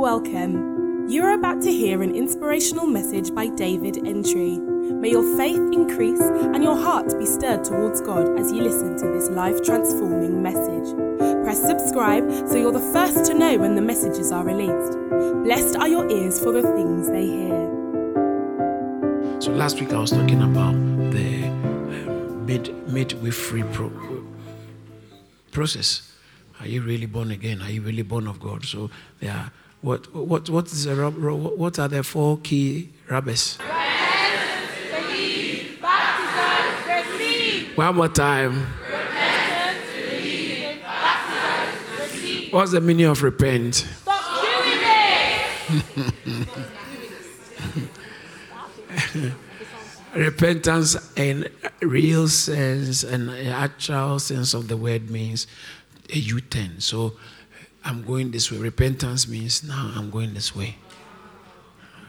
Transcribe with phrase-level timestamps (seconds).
[0.00, 1.10] Welcome.
[1.10, 4.56] You are about to hear an inspirational message by David Entry.
[4.58, 9.06] May your faith increase and your heart be stirred towards God as you listen to
[9.08, 10.96] this life transforming message.
[11.44, 14.98] Press subscribe so you're the first to know when the messages are released.
[15.44, 17.68] Blessed are your ears for the things they hear.
[19.38, 20.72] So last week I was talking about
[21.12, 22.10] the uh,
[22.46, 24.24] mid midwifery pro-
[25.52, 26.10] process.
[26.58, 27.60] Are you really born again?
[27.60, 28.64] Are you really born of God?
[28.64, 29.52] So there are
[29.82, 33.56] what, what, what, is a, what are the four key rubbers?
[37.76, 38.66] One more time.
[42.50, 43.76] What's the meaning of repent?
[43.76, 44.24] Stop
[49.14, 49.34] doing.
[50.14, 51.48] Repentance in
[51.80, 55.46] real sense and actual sense of the word means
[56.12, 56.80] a U-turn.
[56.80, 57.12] So
[57.84, 58.58] I'm going this way.
[58.58, 60.76] Repentance means now I'm going this way.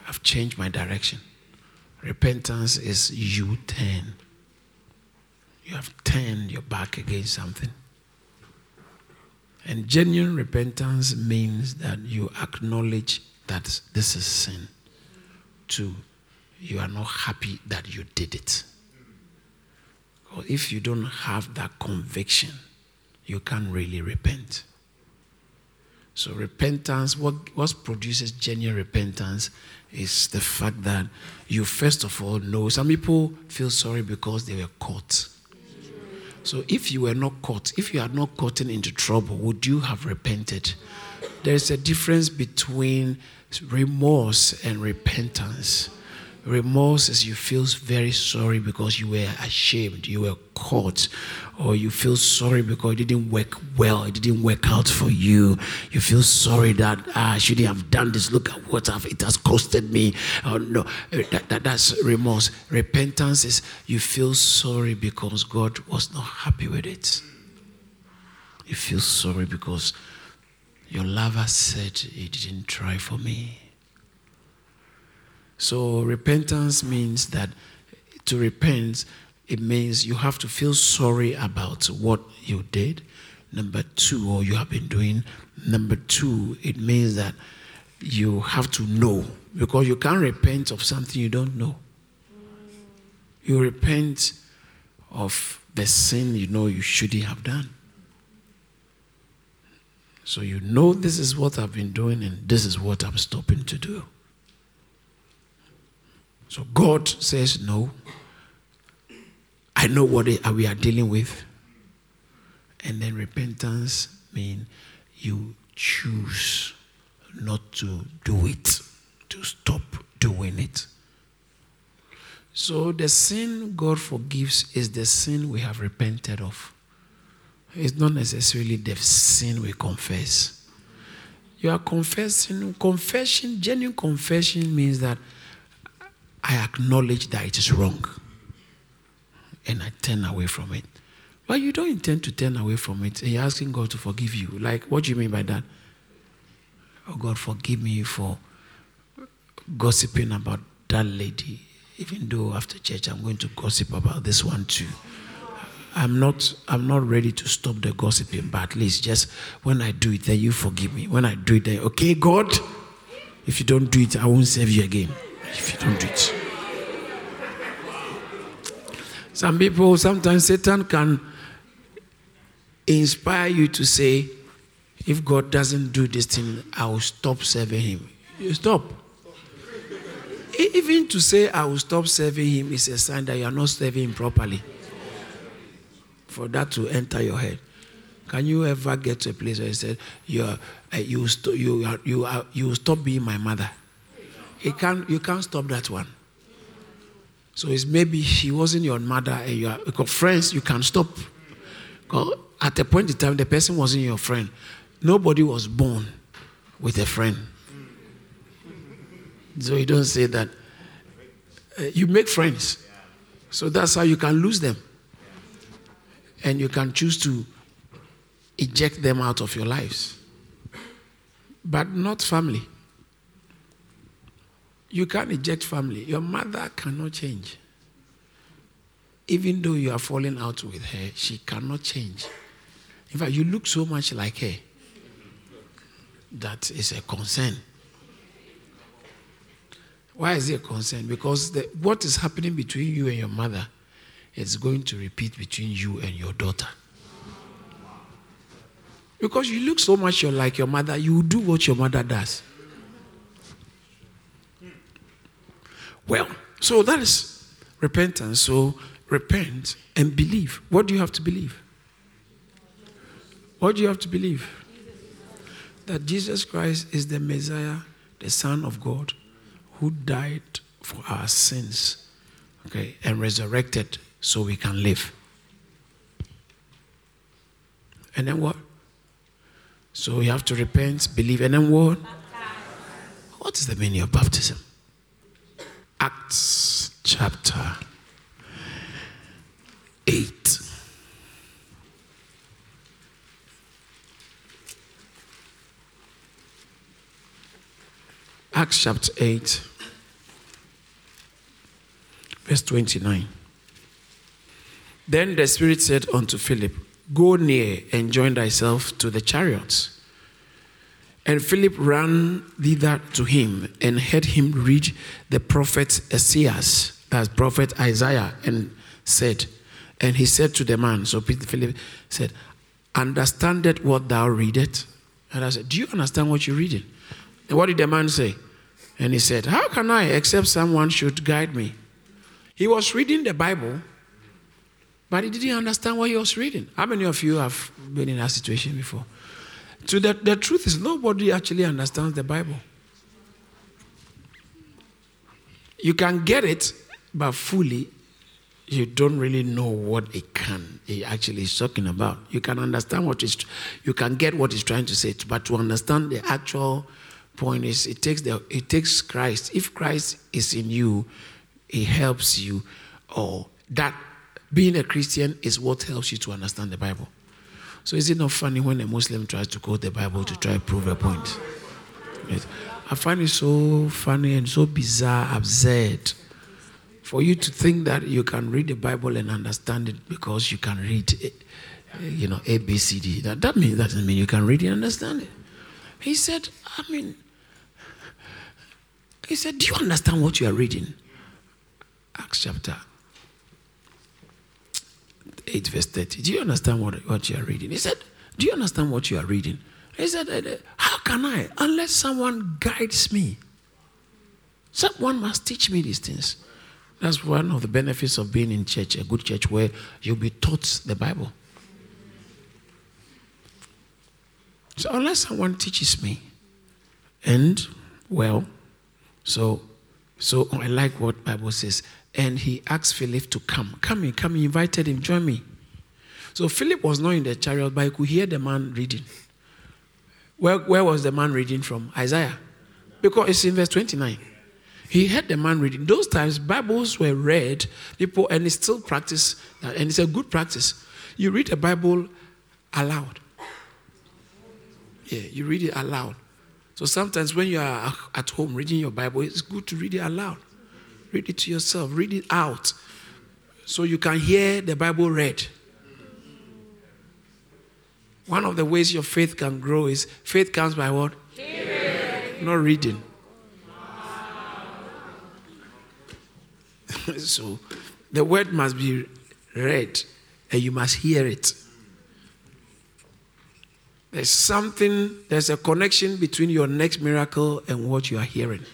[0.08, 1.20] I've changed my direction.
[2.02, 4.16] Repentance is you turn.
[5.64, 7.70] You have turned your back against something.
[9.66, 14.68] And genuine repentance means that you acknowledge that this is sin.
[15.68, 15.96] Two,
[16.60, 18.64] you are not happy that you did it.
[20.36, 22.52] Or if you don't have that conviction,
[23.26, 24.64] you can't really repent.
[26.14, 29.50] So, repentance, what, what produces genuine repentance
[29.94, 31.08] is the fact that
[31.48, 35.28] you, first of all, know some people feel sorry because they were caught.
[36.44, 39.80] So, if you were not caught, if you had not gotten into trouble, would you
[39.80, 40.74] have repented?
[41.44, 43.18] There's a difference between
[43.70, 45.90] remorse and repentance.
[46.46, 51.08] Remorse is you feel very sorry because you were ashamed, you were caught,
[51.60, 55.60] or you feel sorry because it didn't work well, it didn't work out for you.
[55.92, 58.32] You feel sorry that ah, I shouldn't have done this.
[58.32, 60.16] Look at what it has costed me.
[60.44, 62.50] Oh, no, that, that, that's remorse.
[62.72, 67.22] Repentance is you feel sorry because God was not happy with it.
[68.66, 69.94] You feel sorry because
[70.90, 73.61] your lover said he didn't try for me.
[75.62, 77.50] So repentance means that
[78.26, 79.06] to repent,
[79.48, 83.04] it means you have to feel sorry about what you did.
[83.52, 85.24] Number two, or you have been doing.
[85.68, 87.36] Number two, it means that
[88.00, 89.24] you have to know
[89.56, 91.76] because you can't repent of something you don't know.
[93.44, 94.34] You repent
[95.12, 97.70] of the sin you know you shouldn't have done.
[100.24, 103.64] So you know this is what I've been doing and this is what I'm stopping
[103.66, 104.06] to do.
[106.52, 107.92] So God says, No.
[109.74, 111.46] I know what uh, we are dealing with.
[112.84, 114.68] And then repentance means
[115.16, 116.74] you choose
[117.40, 118.82] not to do it,
[119.30, 119.82] to stop
[120.20, 120.88] doing it.
[122.54, 126.74] So the sin God forgives is the sin we have repented of.
[127.74, 130.68] It's not necessarily the sin we confess.
[131.60, 135.18] You are confessing, confession, genuine confession means that
[136.44, 138.04] I acknowledge that it is wrong
[139.68, 140.86] and I turn away from it.
[141.48, 144.34] But you don't intend to turn away from it and you're asking God to forgive
[144.34, 144.48] you.
[144.60, 145.64] Like, what do you mean by that?
[147.08, 148.38] Oh, God, forgive me for
[149.78, 151.62] gossiping about that lady,
[151.98, 154.88] even though after church I'm going to gossip about this one too.
[155.94, 159.30] I'm not I'm not ready to stop the gossiping, but at least just
[159.64, 161.08] when I do it, then you forgive me.
[161.08, 162.50] When I do it, then okay, God,
[163.46, 165.10] if you don't do it, I won't serve you again
[165.54, 166.34] if you don't do it.
[169.34, 171.20] Some people, sometimes Satan can
[172.86, 174.28] inspire you to say,
[175.08, 178.10] if God doesn't do this thing, I will stop serving him.
[178.40, 178.84] You stop.
[180.60, 183.70] Even to say I will stop serving him is a sign that you are not
[183.70, 184.62] serving him properly.
[186.28, 187.60] For that to enter your head.
[188.28, 190.60] Can you ever get to a place where you said, you, are,
[190.94, 193.70] uh, you, st- you, are, you, are, you stop being my mother?
[194.64, 196.08] It can't, you can't stop that one.
[197.56, 201.08] So it's maybe she wasn't your mother and you are because friends you can stop.
[202.62, 204.50] At a point in time the person wasn't your friend.
[205.02, 206.06] Nobody was born
[206.80, 207.38] with a friend.
[209.60, 210.50] So you don't say that.
[211.78, 212.86] Uh, you make friends.
[213.50, 214.78] So that's how you can lose them.
[216.44, 217.46] And you can choose to
[218.58, 220.18] eject them out of your lives.
[221.64, 222.62] But not family.
[224.92, 226.04] You can't eject family.
[226.04, 227.58] Your mother cannot change.
[229.28, 232.28] Even though you are falling out with her, she cannot change.
[233.12, 234.54] In fact, you look so much like her
[236.34, 237.56] that is a concern.
[240.14, 241.08] Why is it a concern?
[241.08, 243.68] Because the, what is happening between you and your mother
[244.36, 246.68] is going to repeat between you and your daughter.
[249.20, 252.42] Because you look so much like your mother, you do what your mother does.
[256.08, 256.28] Well,
[256.60, 257.48] so that is
[257.80, 258.42] repentance.
[258.42, 258.76] So
[259.10, 260.62] repent and believe.
[260.70, 261.62] What do you have to believe?
[263.60, 264.50] What do you have to believe?
[265.86, 267.78] That Jesus Christ is the Messiah,
[268.20, 269.14] the Son of God,
[269.80, 272.08] who died for our sins,
[272.68, 275.12] okay, and resurrected so we can live.
[278.16, 278.56] And then what?
[279.94, 282.00] So we have to repent, believe, and then what?
[283.40, 284.58] What is the meaning of baptism?
[286.04, 287.76] Acts chapter
[290.08, 290.60] 8.
[298.56, 299.62] Acts chapter 8,
[302.46, 303.28] verse 29.
[305.08, 306.74] Then the Spirit said unto Philip,
[307.14, 310.01] Go near and join thyself to the chariots.
[311.26, 314.92] And Philip ran thither to him and heard him read
[315.30, 318.76] the prophet Esaias, that's prophet Isaiah, and
[319.06, 319.46] said,
[320.02, 321.76] and he said to the man, so Philip
[322.10, 322.34] said,
[322.96, 324.88] Understandeth what thou readest?
[325.32, 326.84] And I said, Do you understand what you're reading?
[327.48, 328.36] And what did the man say?
[329.00, 331.74] And he said, How can I, except someone should guide me?
[332.56, 333.82] He was reading the Bible,
[335.10, 336.68] but he didn't understand what he was reading.
[336.76, 339.06] How many of you have been in that situation before?
[339.86, 342.56] So the, the truth is, nobody actually understands the Bible.
[345.80, 346.74] You can get it,
[347.14, 347.90] but fully,
[348.68, 352.18] you don't really know what it can it actually is talking about.
[352.30, 353.38] You can understand what is,
[353.84, 356.86] you can get what it's trying to say, but to understand the actual
[357.38, 359.56] point is, it takes the, it takes Christ.
[359.56, 361.06] If Christ is in you,
[361.70, 362.64] it helps you,
[363.16, 363.96] or that
[364.54, 367.08] being a Christian is what helps you to understand the Bible.
[367.84, 370.54] So is it not funny when a Muslim tries to quote the Bible to try
[370.54, 371.40] to prove a point?
[372.30, 372.46] Yes.
[372.90, 376.14] I find it so funny and so bizarre, absurd
[377.12, 380.58] for you to think that you can read the Bible and understand it because you
[380.58, 381.30] can read, eh,
[382.02, 383.20] you know, A, B, C, D.
[383.20, 385.30] That, that, means, that doesn't mean you can read and understand it.
[386.00, 387.16] He said, I mean,
[389.28, 390.94] he said, Do you understand what you are reading?
[392.18, 392.78] Acts chapter
[395.48, 396.22] 8, verse 30.
[396.22, 397.72] Do you understand what, what you are reading?
[397.72, 397.98] He said,
[398.38, 399.60] Do you understand what you are reading?
[399.98, 401.50] He said, eh, How can I?
[401.58, 403.38] Unless someone guides me.
[404.72, 406.38] Someone must teach me these things.
[407.02, 409.70] That's one of the benefits of being in church, a good church where
[410.02, 411.32] you'll be taught the Bible.
[414.78, 416.22] So unless someone teaches me,
[417.26, 417.68] and
[418.10, 418.46] well,
[419.24, 419.62] so
[420.18, 421.84] so I like what Bible says.
[422.16, 423.78] And he asked Philip to come.
[423.82, 425.44] Come in, come in, invited him, join me.
[426.34, 429.04] So Philip was not in the chariot, but he could hear the man reading.
[430.38, 431.92] Where, where was the man reading from?
[431.98, 432.38] Isaiah.
[433.02, 434.18] Because it's in verse 29.
[434.90, 435.86] He heard the man reading.
[435.86, 437.66] Those times, Bibles were read,
[437.98, 440.86] people, and it's still practice, uh, and it's a good practice.
[441.16, 442.10] You read a Bible
[442.74, 443.20] aloud.
[445.06, 446.16] Yeah, you read it aloud.
[446.76, 450.00] So sometimes when you are at home reading your Bible, it's good to read it
[450.00, 450.38] aloud.
[451.12, 452.74] Read it to yourself, read it out.
[453.66, 455.46] So you can hear the Bible read.
[458.28, 461.14] One of the ways your faith can grow is faith comes by what?
[461.36, 462.46] Hearing.
[462.46, 463.04] Not reading.
[467.18, 467.60] so
[468.12, 469.06] the word must be
[469.56, 470.02] read
[470.52, 471.54] and you must hear it.
[474.12, 478.66] There's something, there's a connection between your next miracle and what you are hearing.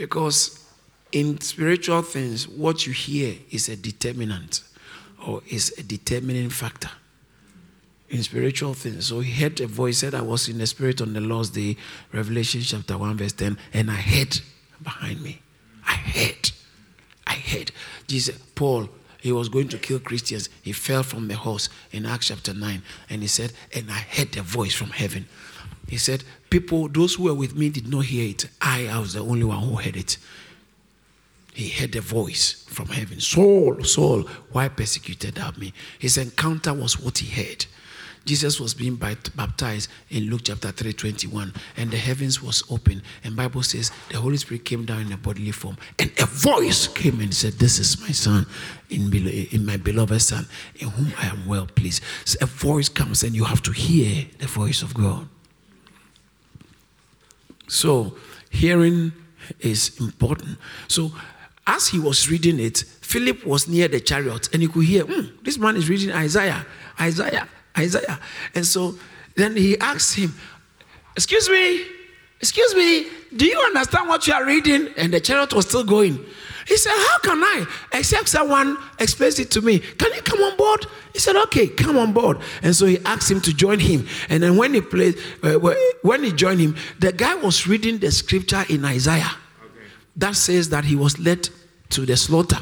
[0.00, 0.66] Because
[1.12, 4.62] in spiritual things, what you hear is a determinant
[5.26, 6.88] or is a determining factor
[8.08, 9.08] in spiritual things.
[9.08, 11.76] So he heard a voice said, I was in the spirit on the Lord's day,
[12.14, 14.40] Revelation chapter 1, verse 10, and I heard
[14.82, 15.42] behind me.
[15.86, 16.50] I heard.
[17.26, 17.70] I heard.
[18.06, 18.88] Jesus, Paul,
[19.20, 20.48] he was going to kill Christians.
[20.62, 22.82] He fell from the horse in Acts chapter 9.
[23.10, 25.26] And he said, And I heard a voice from heaven.
[25.90, 28.48] He said, People, those who were with me did not hear it.
[28.60, 30.18] I, I was the only one who heard it.
[31.52, 35.72] He heard a voice from heaven Saul, Saul, why persecuted thou me?
[35.98, 37.66] His encounter was what he heard.
[38.24, 43.02] Jesus was being baptized in Luke chapter 3, 21, and the heavens was open.
[43.24, 46.86] And Bible says the Holy Spirit came down in a bodily form, and a voice
[46.86, 48.46] came and said, This is my son,
[48.90, 49.12] in,
[49.50, 52.04] in my beloved son, in whom I am well pleased.
[52.24, 55.26] So a voice comes, and you have to hear the voice of God.
[57.70, 58.16] So
[58.50, 59.12] hearing
[59.60, 60.58] is important.
[60.88, 61.12] So,
[61.66, 65.44] as he was reading it, Philip was near the chariot and he could hear, mm,
[65.44, 66.66] this man is reading Isaiah,
[67.00, 67.48] Isaiah,
[67.78, 68.18] Isaiah.
[68.56, 68.96] And so
[69.36, 70.34] then he asked him,
[71.14, 71.84] Excuse me,
[72.40, 74.88] excuse me, do you understand what you are reading?
[74.96, 76.24] And the chariot was still going.
[76.70, 77.66] He said, How can I?
[77.94, 79.80] Except someone explains it to me.
[79.80, 80.86] Can you come on board?
[81.12, 82.38] He said, Okay, come on board.
[82.62, 84.06] And so he asked him to join him.
[84.28, 85.58] And then when he played, uh,
[86.02, 89.84] when he joined him, the guy was reading the scripture in Isaiah okay.
[90.14, 91.48] that says that he was led
[91.88, 92.58] to the slaughter.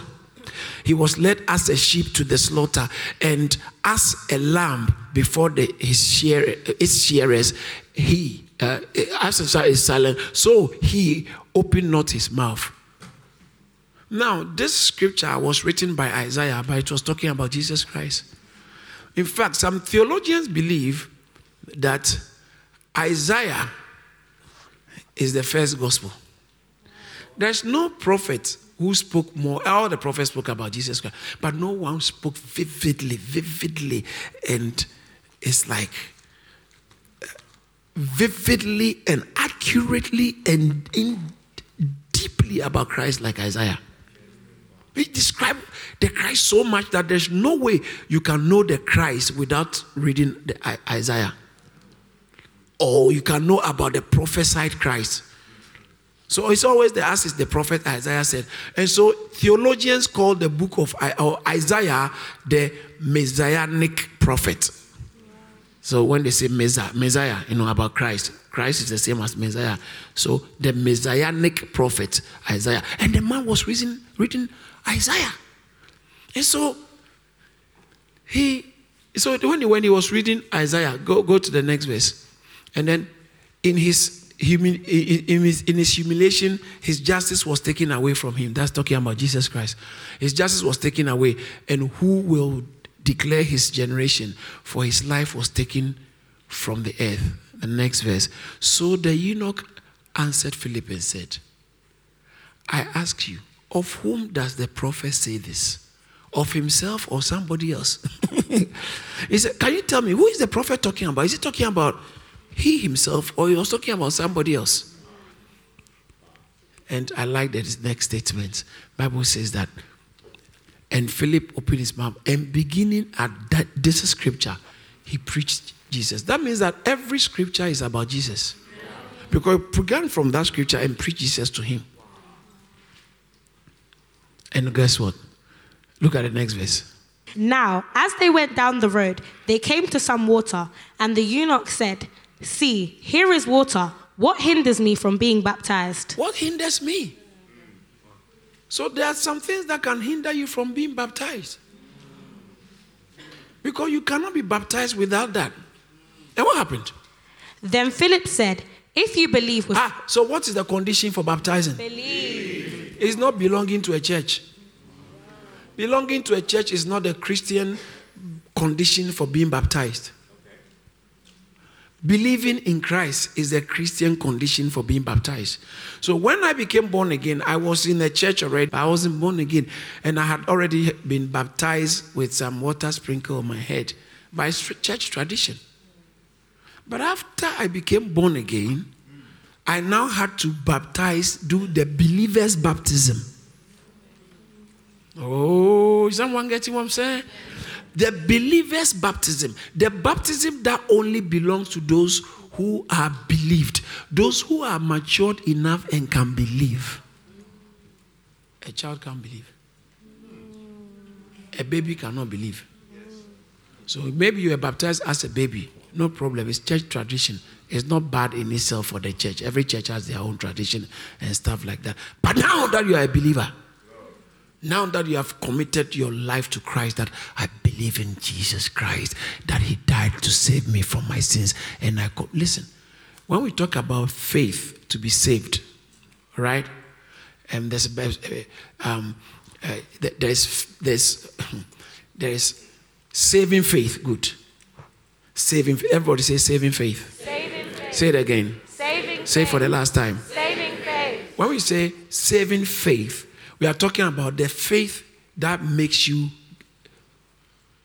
[0.84, 2.88] He was led as a sheep to the slaughter,
[3.20, 7.52] and as a lamb before the, his, shear, his shearers,
[7.92, 8.80] he, uh,
[9.20, 12.72] as a child is silent, so he opened not his mouth.
[14.10, 18.24] Now, this scripture was written by Isaiah, but it was talking about Jesus Christ.
[19.16, 21.10] In fact, some theologians believe
[21.76, 22.18] that
[22.96, 23.68] Isaiah
[25.16, 26.10] is the first gospel.
[27.36, 29.66] There's no prophet who spoke more.
[29.66, 34.04] All the prophets spoke about Jesus Christ, but no one spoke vividly, vividly,
[34.48, 34.84] and
[35.42, 35.90] it's like
[37.22, 37.26] uh,
[37.96, 41.32] vividly and accurately and in
[42.12, 43.78] deeply about Christ like Isaiah.
[44.98, 45.60] He described
[46.00, 50.34] the Christ so much that there's no way you can know the Christ without reading
[50.44, 51.34] the Isaiah.
[52.80, 55.22] Or you can know about the prophesied Christ.
[56.26, 58.46] So it's always the as is the prophet Isaiah said.
[58.76, 60.94] And so theologians call the book of
[61.46, 62.10] Isaiah
[62.46, 64.70] the messianic prophet.
[65.80, 69.36] So when they say Messiah, Messiah, you know about Christ, Christ is the same as
[69.36, 69.78] Messiah.
[70.14, 72.82] So the messianic prophet Isaiah.
[72.98, 74.48] And the man was reading, reading
[74.88, 75.32] Isaiah.
[76.34, 76.76] And so
[78.26, 78.74] he
[79.16, 82.26] so when he, when he was reading Isaiah, go, go to the next verse.
[82.74, 83.08] And then
[83.62, 88.54] in his, in his in his humiliation, his justice was taken away from him.
[88.54, 89.76] That's talking about Jesus Christ.
[90.20, 91.36] His justice was taken away.
[91.68, 92.62] And who will
[93.02, 94.34] declare his generation?
[94.62, 95.98] For his life was taken
[96.46, 97.32] from the earth.
[97.54, 98.28] The next verse.
[98.60, 99.68] So the eunuch
[100.14, 101.38] answered Philip and said,
[102.68, 103.38] I ask you,
[103.70, 105.86] of whom does the prophet say this?
[106.32, 108.04] Of himself or somebody else?
[109.28, 111.24] he said, Can you tell me who is the prophet talking about?
[111.24, 111.96] Is he talking about
[112.54, 114.94] he himself or he was talking about somebody else?
[116.90, 118.64] And I like that next statement.
[118.96, 119.68] Bible says that,
[120.90, 124.56] and Philip opened his mouth and beginning at that this scripture,
[125.04, 126.22] he preached Jesus.
[126.22, 128.54] That means that every scripture is about Jesus.
[129.30, 131.84] Because he began from that scripture and preached Jesus to him.
[134.58, 135.14] And guess what?
[136.00, 136.92] Look at the next verse.
[137.36, 141.68] Now, as they went down the road, they came to some water, and the eunuch
[141.68, 142.08] said,
[142.42, 143.92] See, here is water.
[144.16, 146.14] What hinders me from being baptized?
[146.14, 147.16] What hinders me?
[148.68, 151.58] So there are some things that can hinder you from being baptized.
[153.62, 155.52] Because you cannot be baptized without that.
[156.36, 156.90] And what happened?
[157.62, 158.64] Then Philip said,
[159.00, 159.78] If you believe with.
[159.78, 161.74] Ah, so what is the condition for baptizing?
[161.74, 164.42] Believe is not belonging to a church.
[165.76, 167.78] Belonging to a church is not a Christian
[168.56, 170.10] condition for being baptized.
[172.04, 175.60] Believing in Christ is a Christian condition for being baptized.
[176.00, 178.72] So when I became born again, I was in a church already.
[178.72, 179.68] I wasn't born again.
[180.02, 183.92] And I had already been baptized with some water sprinkle on my head
[184.32, 185.56] by church tradition.
[186.88, 188.86] But after I became born again,
[189.66, 193.20] I now had to baptize, do the believer's baptism.
[195.20, 197.24] Oh, is someone getting what I'm saying?
[197.94, 204.62] The believer's baptism, the baptism that only belongs to those who are believed, those who
[204.62, 207.02] are matured enough and can believe.
[208.66, 209.52] A child can't believe.
[211.58, 212.66] A baby cannot believe.
[213.86, 216.48] So maybe you were baptized as a baby, no problem.
[216.48, 217.40] It's church tradition.
[217.68, 219.42] It's not bad in itself for the church.
[219.42, 220.88] Every church has their own tradition
[221.20, 221.96] and stuff like that.
[222.22, 223.52] But now that you are a believer,
[224.62, 229.14] now that you have committed your life to Christ, that I believe in Jesus Christ,
[229.46, 232.64] that He died to save me from my sins, and I go, listen.
[233.26, 235.60] When we talk about faith to be saved,
[236.38, 236.64] right?
[237.52, 237.86] And there's
[238.80, 239.16] um,
[239.62, 239.76] uh,
[240.18, 241.30] there's there's
[242.16, 242.64] there's
[243.12, 244.02] saving faith.
[244.02, 244.32] Good,
[245.38, 245.80] saving.
[245.92, 247.22] Everybody say saving faith.
[247.24, 248.60] Saving Say it again.
[248.66, 250.18] Saving say for the last time.
[250.18, 251.32] Saving faith.
[251.36, 253.26] When we say saving faith,
[253.58, 255.04] we are talking about the faith
[255.36, 256.28] that makes you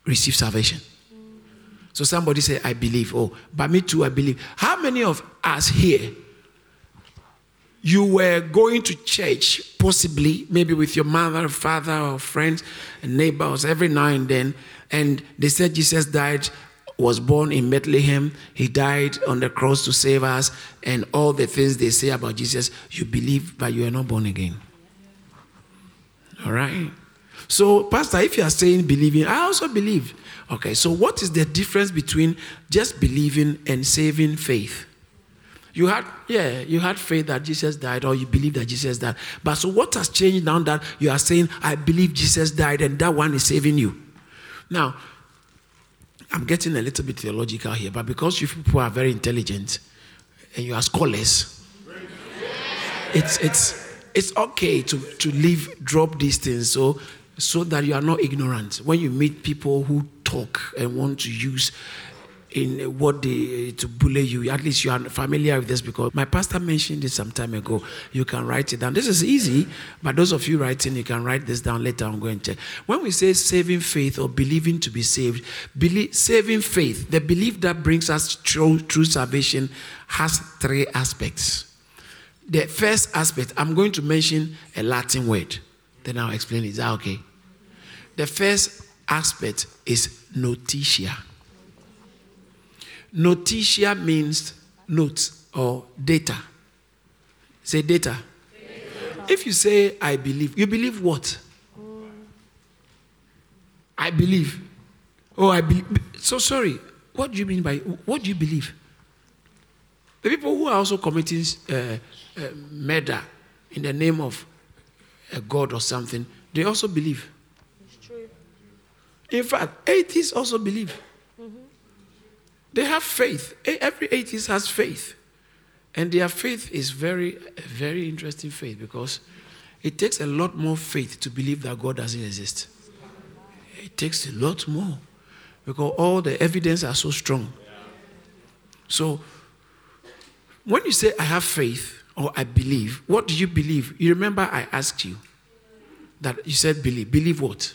[0.05, 0.79] receive salvation.
[1.13, 1.39] Mm.
[1.93, 3.15] So somebody say, I believe.
[3.15, 4.41] Oh, but me too, I believe.
[4.57, 6.11] How many of us here
[7.81, 12.63] you were going to church, possibly, maybe with your mother, father, or friends,
[13.01, 14.55] and neighbors every now and then,
[14.89, 16.49] and they said Jesus died,
[16.97, 20.51] was born in Bethlehem, he died on the cross to save us,
[20.83, 24.25] and all the things they say about Jesus, you believe, but you are not born
[24.25, 24.55] again.
[26.45, 26.91] All right?
[27.47, 30.13] So, Pastor, if you are saying believing, I also believe.
[30.51, 32.37] Okay, so what is the difference between
[32.69, 34.85] just believing and saving faith?
[35.73, 39.15] You had, yeah, you had faith that Jesus died, or you believe that Jesus died.
[39.43, 42.99] But so what has changed now that you are saying, I believe Jesus died, and
[42.99, 43.99] that one is saving you?
[44.69, 44.95] Now,
[46.33, 49.77] I'm getting a little bit theological here, but because you people are very intelligent
[50.55, 51.63] and you are scholars,
[53.13, 56.99] it's it's it's okay to to leave drop these things so
[57.37, 58.77] so that you are not ignorant.
[58.77, 61.71] When you meet people who talk and want to use
[62.53, 64.49] in what they eh, to bully you.
[64.49, 67.83] At least you are familiar with this because my pastor mentioned it some time ago.
[68.11, 68.93] You can write it down.
[68.93, 69.67] This is easy,
[70.01, 72.05] but those of you writing, you can write this down later.
[72.05, 72.63] I'm going to check.
[72.85, 75.43] When we say saving faith or believing to be saved,
[75.77, 79.69] believe, saving faith, the belief that brings us through, through salvation,
[80.07, 81.73] has three aspects.
[82.47, 85.57] The first aspect, I'm going to mention a Latin word.
[86.03, 86.69] Then I'll explain it.
[86.69, 87.19] Is that okay?
[88.15, 91.15] The first aspect is notitia.
[93.13, 94.53] Notitia means
[94.87, 96.35] notes or data.
[97.63, 98.17] Say data.
[98.57, 99.25] data.
[99.31, 101.37] If you say, I believe, you believe what?
[103.97, 104.59] I believe.
[105.37, 105.85] Oh, I believe.
[106.17, 106.79] So sorry.
[107.13, 108.73] What do you mean by what do you believe?
[110.23, 111.97] The people who are also committing uh,
[112.37, 113.21] uh, murder
[113.71, 114.45] in the name of
[115.31, 117.29] a god or something, they also believe.
[117.85, 118.29] It's true.
[119.29, 120.93] In fact, atheists also believe.
[122.73, 123.55] They have faith.
[123.65, 125.15] Every atheist has faith.
[125.95, 127.37] And their faith is very,
[127.67, 129.19] very interesting faith because
[129.83, 132.67] it takes a lot more faith to believe that God doesn't exist.
[133.81, 134.97] It takes a lot more
[135.65, 137.53] because all the evidence are so strong.
[138.87, 139.19] So,
[140.65, 143.99] when you say, I have faith or I believe, what do you believe?
[143.99, 145.17] You remember I asked you
[146.21, 147.11] that you said believe.
[147.11, 147.73] Believe what?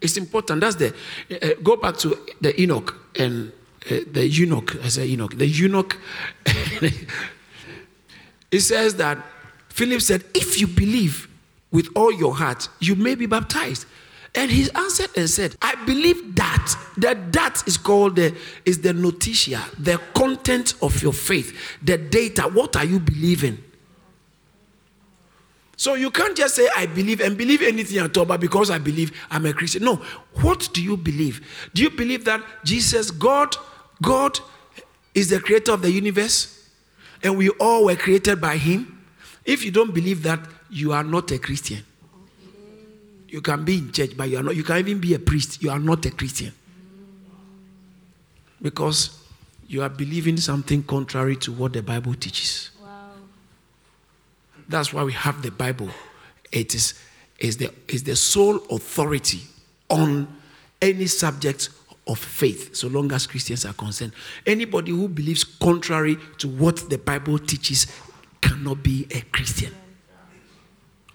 [0.00, 0.60] It's important.
[0.60, 0.94] That's the.
[1.30, 3.52] Uh, go back to the Enoch and
[3.86, 5.96] uh, the eunuch, I say eunuch, the eunuch,
[8.50, 9.18] it says that
[9.68, 11.28] Philip said, If you believe
[11.70, 13.86] with all your heart, you may be baptized.
[14.34, 16.76] And he answered and said, I believe that.
[16.98, 22.42] That that is called the is the notitia, the content of your faith, the data.
[22.42, 23.58] What are you believing?
[25.76, 28.78] So you can't just say, I believe and believe anything at all, but because I
[28.78, 29.82] believe I'm a Christian.
[29.82, 29.96] No.
[30.42, 31.40] What do you believe?
[31.74, 33.56] Do you believe that Jesus, God,
[34.02, 34.40] God
[35.14, 36.68] is the creator of the universe
[37.22, 39.04] and we all were created by Him?
[39.44, 41.84] If you don't believe that, you are not a Christian.
[43.28, 44.56] You can be in church, but you are not.
[44.56, 45.62] You can even be a priest.
[45.62, 46.52] You are not a Christian.
[48.60, 49.20] Because
[49.68, 52.70] you are believing something contrary to what the Bible teaches.
[54.68, 55.88] That's why we have the Bible.
[56.52, 56.94] It is,
[57.38, 59.42] is, the, is the sole authority
[59.88, 60.28] on
[60.82, 61.70] any subject
[62.06, 64.12] of faith, so long as Christians are concerned.
[64.46, 67.86] Anybody who believes contrary to what the Bible teaches
[68.40, 69.72] cannot be a Christian.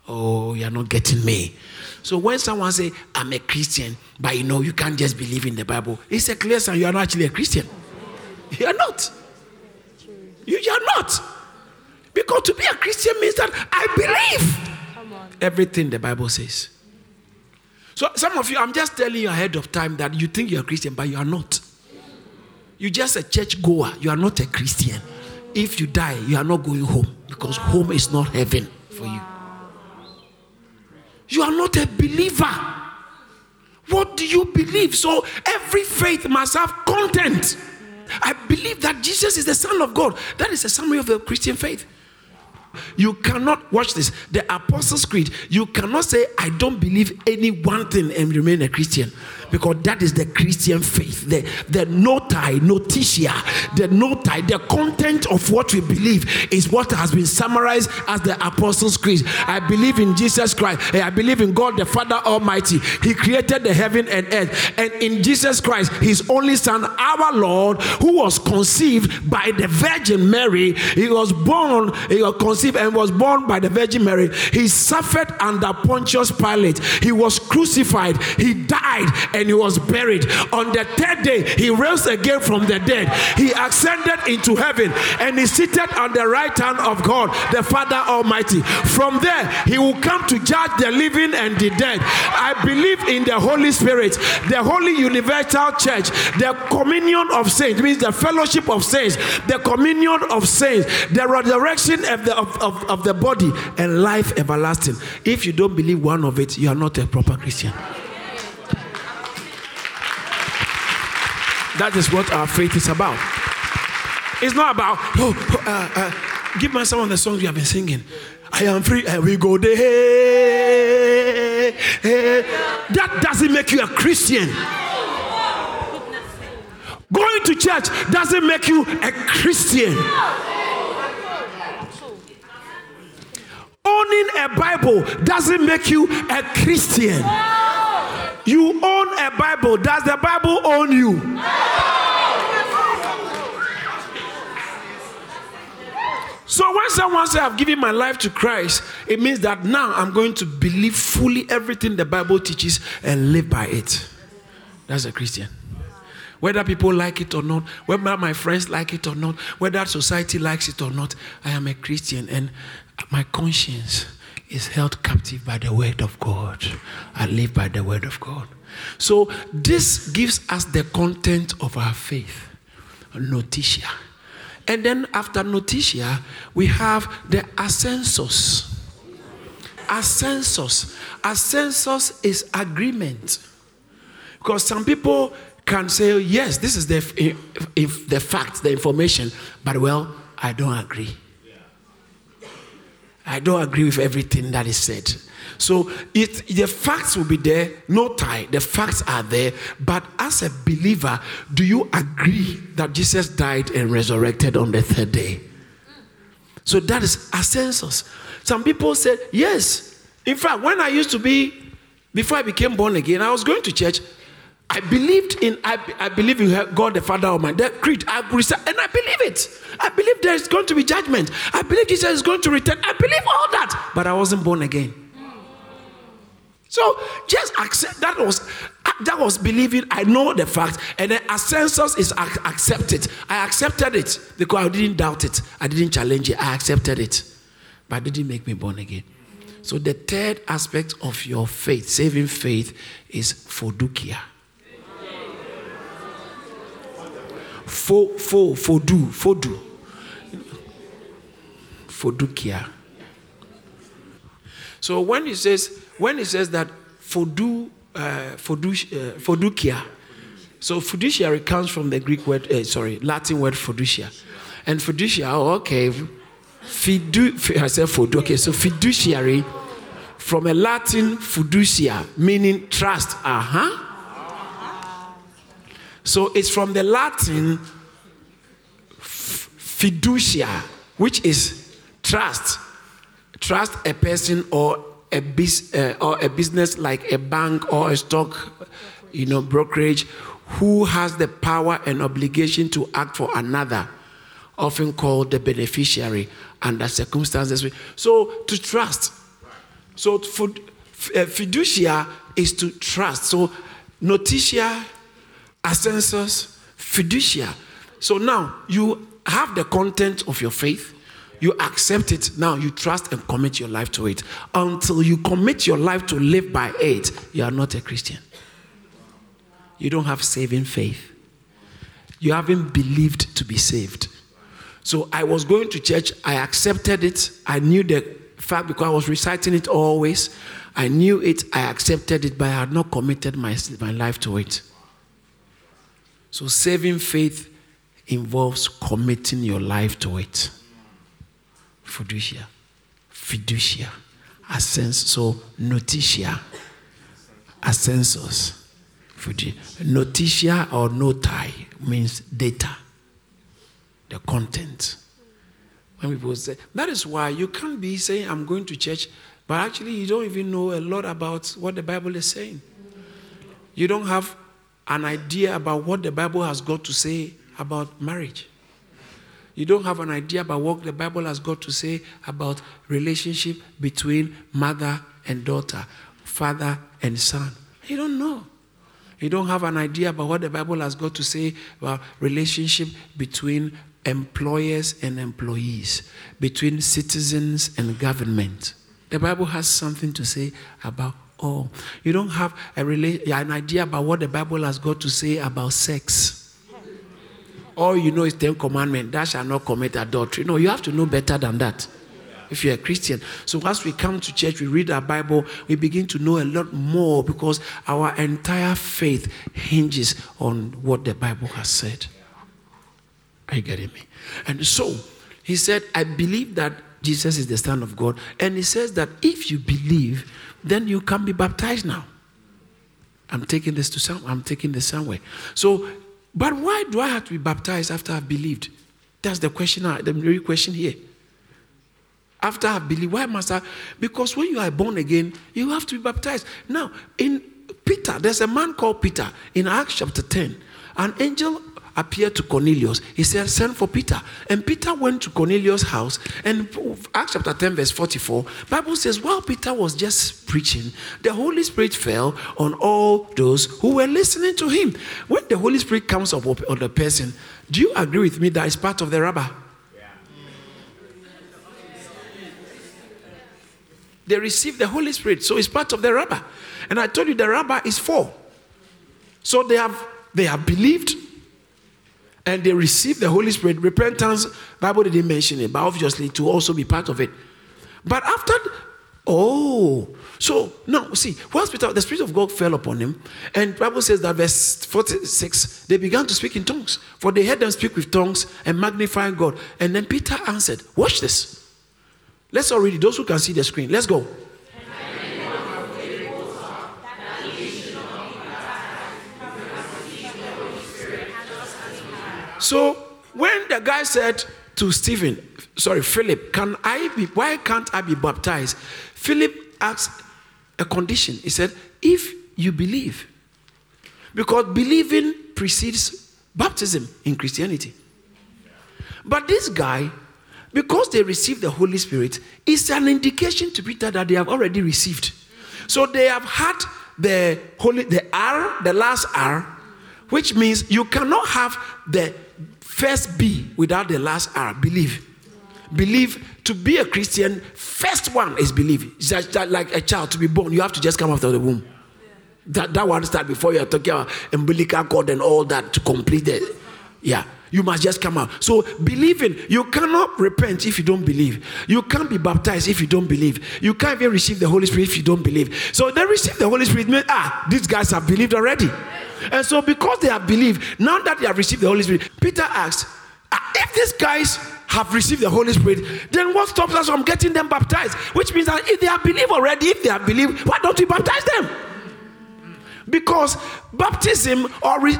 [0.07, 1.55] Oh, you're not getting me.
[2.03, 5.55] So when someone say, I'm a Christian, but you know, you can't just believe in
[5.55, 7.67] the Bible, it's a clear sign you are not actually a Christian.
[8.51, 9.11] You are not.
[10.45, 11.19] You are not.
[12.13, 16.69] Because to be a Christian means that I believe everything the Bible says.
[17.95, 20.61] So some of you, I'm just telling you ahead of time that you think you're
[20.61, 21.61] a Christian, but you are not.
[22.77, 23.93] You're just a church goer.
[24.01, 25.01] You are not a Christian.
[25.53, 29.21] If you die, you are not going home because home is not heaven for you.
[31.29, 32.53] You are not a believer.
[33.87, 34.93] What do you believe?
[34.95, 37.57] So every faith must have content.
[38.21, 40.17] I believe that Jesus is the Son of God.
[40.37, 41.85] That is a summary of the Christian faith.
[42.95, 44.11] You cannot watch this.
[44.31, 48.69] The Apostles' Creed, you cannot say, I don't believe any one thing and remain a
[48.69, 49.11] Christian
[49.51, 51.27] because that is the Christian faith.
[51.29, 53.33] The, the noti, notitia,
[53.75, 58.35] the noti, the content of what we believe is what has been summarized as the
[58.45, 59.23] Apostles' Creed.
[59.47, 60.93] I believe in Jesus Christ.
[60.95, 62.79] I believe in God the Father Almighty.
[63.01, 64.73] He created the heaven and earth.
[64.77, 70.29] And in Jesus Christ, his only Son, our Lord, who was conceived by the Virgin
[70.29, 70.73] Mary.
[70.73, 74.33] He was born, he was conceived and was born by the Virgin Mary.
[74.51, 76.79] He suffered under Pontius Pilate.
[76.79, 78.21] He was crucified.
[78.37, 80.25] He died and he was buried.
[80.53, 83.09] On the third day, he rose again from the dead.
[83.37, 87.95] He ascended into heaven and he seated on the right hand of God, the Father
[87.95, 88.61] Almighty.
[88.61, 91.99] From there, he will come to judge the living and the dead.
[92.01, 94.13] I believe in the Holy Spirit,
[94.49, 99.17] the Holy Universal Church, the communion of saints, means the fellowship of saints,
[99.47, 104.37] the communion of saints, the resurrection of the, of, of, of the body, and life
[104.37, 104.95] everlasting.
[105.25, 107.73] If you don't believe one of it, you are not a proper Christian.
[111.77, 113.17] That is what our faith is about.
[114.41, 115.33] It's not about, oh,
[115.65, 118.03] uh, uh, give me some of the songs you have been singing.
[118.51, 119.75] I am free and we go there.
[122.01, 124.49] That doesn't make you a Christian.
[127.11, 129.97] Going to church doesn't make you a Christian.
[133.85, 137.21] Owning a Bible doesn't make you a Christian.
[138.45, 139.77] You own a Bible.
[139.77, 141.19] Does the Bible own you?
[146.47, 150.13] So when someone says, I've given my life to Christ, it means that now I'm
[150.13, 154.07] going to believe fully everything the Bible teaches and live by it.
[154.87, 155.49] That's a Christian.
[156.39, 160.37] Whether people like it or not, whether my friends like it or not, whether society
[160.37, 162.51] likes it or not, I am a Christian and
[163.11, 164.05] my conscience
[164.49, 166.63] is held captive by the word of God.
[167.15, 168.47] I live by the word of God.
[168.97, 172.47] So this gives us the content of our faith.
[173.13, 173.87] Notitia.
[174.67, 176.19] And then after notitia,
[176.53, 178.71] we have the assensus.
[179.87, 180.97] Assensus.
[181.23, 183.39] Assensus is agreement.
[184.39, 185.33] Because some people
[185.65, 189.31] can say, yes, this is the, if, if the fact, the information,
[189.63, 191.15] but well, I don't agree.
[193.25, 195.11] I don't agree with everything that is said.
[195.57, 198.47] So it, the facts will be there, no tie.
[198.51, 199.53] The facts are there.
[199.79, 201.19] But as a believer,
[201.53, 205.39] do you agree that Jesus died and resurrected on the third day?
[206.65, 208.07] So that is assensus.
[208.43, 210.03] Some people said, yes.
[210.25, 211.53] In fact, when I used to be,
[212.13, 213.99] before I became born again, I was going to church.
[214.75, 217.63] I believed in, I, I believe in God the Father Almighty.
[217.63, 219.49] That creed, I and I believe it.
[219.79, 221.31] I believe there is going to be judgment.
[221.53, 222.77] I believe Jesus is going to return.
[222.83, 223.91] I believe all that.
[223.95, 224.93] But I wasn't born again.
[226.67, 228.41] So just accept that was
[228.85, 229.85] uh, that was believing.
[229.91, 233.07] I know the fact, and then census is accepted.
[233.29, 235.41] I accepted it because I didn't doubt it.
[235.61, 236.37] I didn't challenge it.
[236.37, 237.23] I accepted it,
[237.87, 239.03] but it didn't make me born again.
[239.61, 244.17] So the third aspect of your faith, saving faith, is fodukia.
[247.85, 249.59] Fo, fo, fodu, fodu.
[251.87, 252.67] Fodukia.
[254.81, 256.67] So when he says, when he says that
[256.99, 257.99] fodu, uh,
[258.37, 259.83] fodu, uh, fodukia,
[260.59, 264.11] so fiduciary comes from the Greek word, uh, sorry, Latin word fiducia.
[264.65, 265.91] And fiducia, oh, okay,
[266.63, 269.45] fidu, I said fodu, okay, so fiduciary
[270.17, 273.81] from a Latin fiducia, meaning trust, uh huh.
[276.03, 277.59] So it's from the Latin
[279.77, 280.47] fiducia,
[280.97, 282.59] which is trust.
[283.39, 287.97] Trust a person or a, bis, uh, or a business like a bank or a
[287.97, 288.67] stock,
[289.11, 290.03] you know, brokerage,
[290.59, 293.87] who has the power and obligation to act for another,
[294.57, 296.29] often called the beneficiary
[296.61, 297.65] under circumstances.
[297.95, 299.11] So to trust.
[299.95, 300.19] So uh,
[301.25, 303.25] fiducia is to trust.
[303.25, 303.51] So
[304.01, 304.85] notitia
[305.63, 307.53] assensus, fiducia.
[308.05, 310.93] So now you have the content of your faith,
[311.39, 314.21] you accept it, now you trust and commit your life to it.
[314.53, 318.19] Until you commit your life to live by it, you are not a Christian.
[319.79, 321.13] You don't have saving faith.
[322.19, 324.07] You haven't believed to be saved.
[324.83, 328.01] So I was going to church, I accepted it, I knew the
[328.37, 330.29] fact because I was reciting it always.
[330.75, 334.37] I knew it, I accepted it, but I had not committed my, my life to
[334.37, 334.61] it.
[336.29, 337.49] So, saving faith
[338.07, 340.49] involves committing your life to it.
[341.85, 342.45] Fiducia.
[343.11, 343.89] Fiducia.
[344.49, 344.93] Ascens.
[344.93, 346.39] So, notitia.
[347.61, 348.65] Assensus.
[349.83, 352.69] Notitia or notai means data,
[354.09, 354.97] the content.
[355.99, 359.07] When people say, that is why you can't be saying, I'm going to church,
[359.47, 362.61] but actually you don't even know a lot about what the Bible is saying.
[363.73, 364.35] You don't have
[364.87, 368.47] an idea about what the Bible has got to say about marriage.
[369.55, 373.57] You don't have an idea about what the Bible has got to say about relationship
[373.79, 375.85] between mother and daughter,
[376.23, 377.51] father and son.
[377.87, 378.43] You don't know.
[379.19, 382.89] You don't have an idea about what the Bible has got to say about relationship
[383.15, 386.03] between employers and employees,
[386.39, 388.73] between citizens and government.
[389.09, 390.51] The Bible has something to say
[390.83, 391.71] about all.
[392.03, 395.37] You don't have a rela- an idea about what the Bible has got to say
[395.37, 396.44] about sex.
[397.75, 400.43] All you know is Ten Commandment, thou shall not commit adultery.
[400.43, 401.87] No, you have to know better than that
[402.49, 403.21] if you're a Christian.
[403.45, 406.45] So as we come to church, we read our Bible, we begin to know a
[406.45, 412.05] lot more because our entire faith hinges on what the Bible has said.
[413.49, 414.01] Are you getting me?
[414.47, 414.95] And so
[415.43, 418.17] he said, I believe that Jesus is the Son of God.
[418.39, 420.31] And he says that if you believe,
[420.63, 422.05] then you can be baptized now.
[423.29, 425.19] I'm taking this to some I'm taking this somewhere.
[425.55, 425.87] So,
[426.35, 428.69] but why do I have to be baptized after I've believed?
[429.21, 430.93] That's the question, the real question here.
[432.41, 433.61] After I believe, why must I?
[433.99, 436.45] Because when you are born again, you have to be baptized.
[436.69, 437.41] Now, in
[437.85, 440.61] Peter, there's a man called Peter in Acts chapter 10.
[440.97, 441.61] An angel
[441.95, 442.99] appeared to Cornelius.
[443.15, 444.21] He said, Send for Peter.
[444.49, 446.19] And Peter went to Cornelius' house.
[446.43, 446.67] And
[447.13, 451.93] Acts chapter 10, verse 44, Bible says, while Peter was just preaching, the Holy Spirit
[451.93, 454.95] fell on all those who were listening to him.
[455.27, 457.33] When the Holy Spirit comes up on the person,
[457.71, 459.49] do you agree with me that it's part of the rubber?
[464.27, 466.43] They receive the Holy Spirit, so it's part of the rubber.
[466.89, 468.33] And I told you the rubber is four.
[469.43, 469.95] So they have
[470.33, 471.15] they have believed
[472.45, 473.79] and they receive the Holy Spirit.
[473.79, 474.47] Repentance,
[474.79, 477.29] Bible didn't mention it, but obviously to also be part of it.
[478.03, 478.53] But after,
[479.25, 483.21] oh, so no, see, once Peter, the Spirit of God fell upon him,
[483.55, 487.59] and Bible says that verse 46, they began to speak in tongues, for they heard
[487.59, 489.57] them speak with tongues and magnify God.
[489.79, 491.63] And then Peter answered, Watch this.
[492.51, 493.01] Let's all read it.
[493.01, 493.91] Those who can see the screen.
[493.91, 494.25] Let's go.
[502.65, 502.95] So
[503.33, 504.43] when the guy said
[504.77, 505.37] to Stephen,
[505.75, 508.75] sorry, Philip, can I be, why can't I be baptized?
[509.13, 510.23] Philip asked
[510.79, 511.35] a condition.
[511.35, 513.27] He said, if you believe.
[514.33, 517.93] Because believing precedes baptism in Christianity.
[519.23, 520.09] But this guy,
[520.73, 524.81] because they received the Holy Spirit, is an indication to Peter that they have already
[524.81, 525.33] received.
[525.87, 526.79] So they have had
[527.19, 529.74] the holy the R, the last R,
[530.29, 532.33] which means you cannot have the
[532.79, 534.73] first B without the last R.
[534.73, 535.27] Believe.
[535.93, 539.15] Believe to be a Christian, first one is believe.
[539.17, 541.51] It's just like a child to be born, you have to just come out of
[541.51, 541.87] the womb.
[542.67, 546.47] That, that one start before you're talking about umbilical cord and all that to complete
[546.47, 546.63] it.
[547.21, 547.43] Yeah.
[547.71, 548.63] You must just come out.
[548.63, 551.65] So believing, you cannot repent if you don't believe.
[551.87, 553.83] You can't be baptized if you don't believe.
[553.83, 555.91] You can't even receive the Holy Spirit if you don't believe.
[555.91, 558.89] So they receive the Holy Spirit, ah, these guys have believed already.
[559.51, 562.63] And so because they have believed, now that they have received the Holy Spirit, Peter
[562.63, 563.07] asked,
[563.51, 567.53] ah, if these guys have received the Holy Spirit, then what stops us from getting
[567.53, 568.15] them baptized?
[568.33, 571.05] Which means that if they have believed already, if they have believed, why don't we
[571.05, 571.69] baptize them?
[573.09, 573.57] Because
[573.93, 575.17] baptism or re-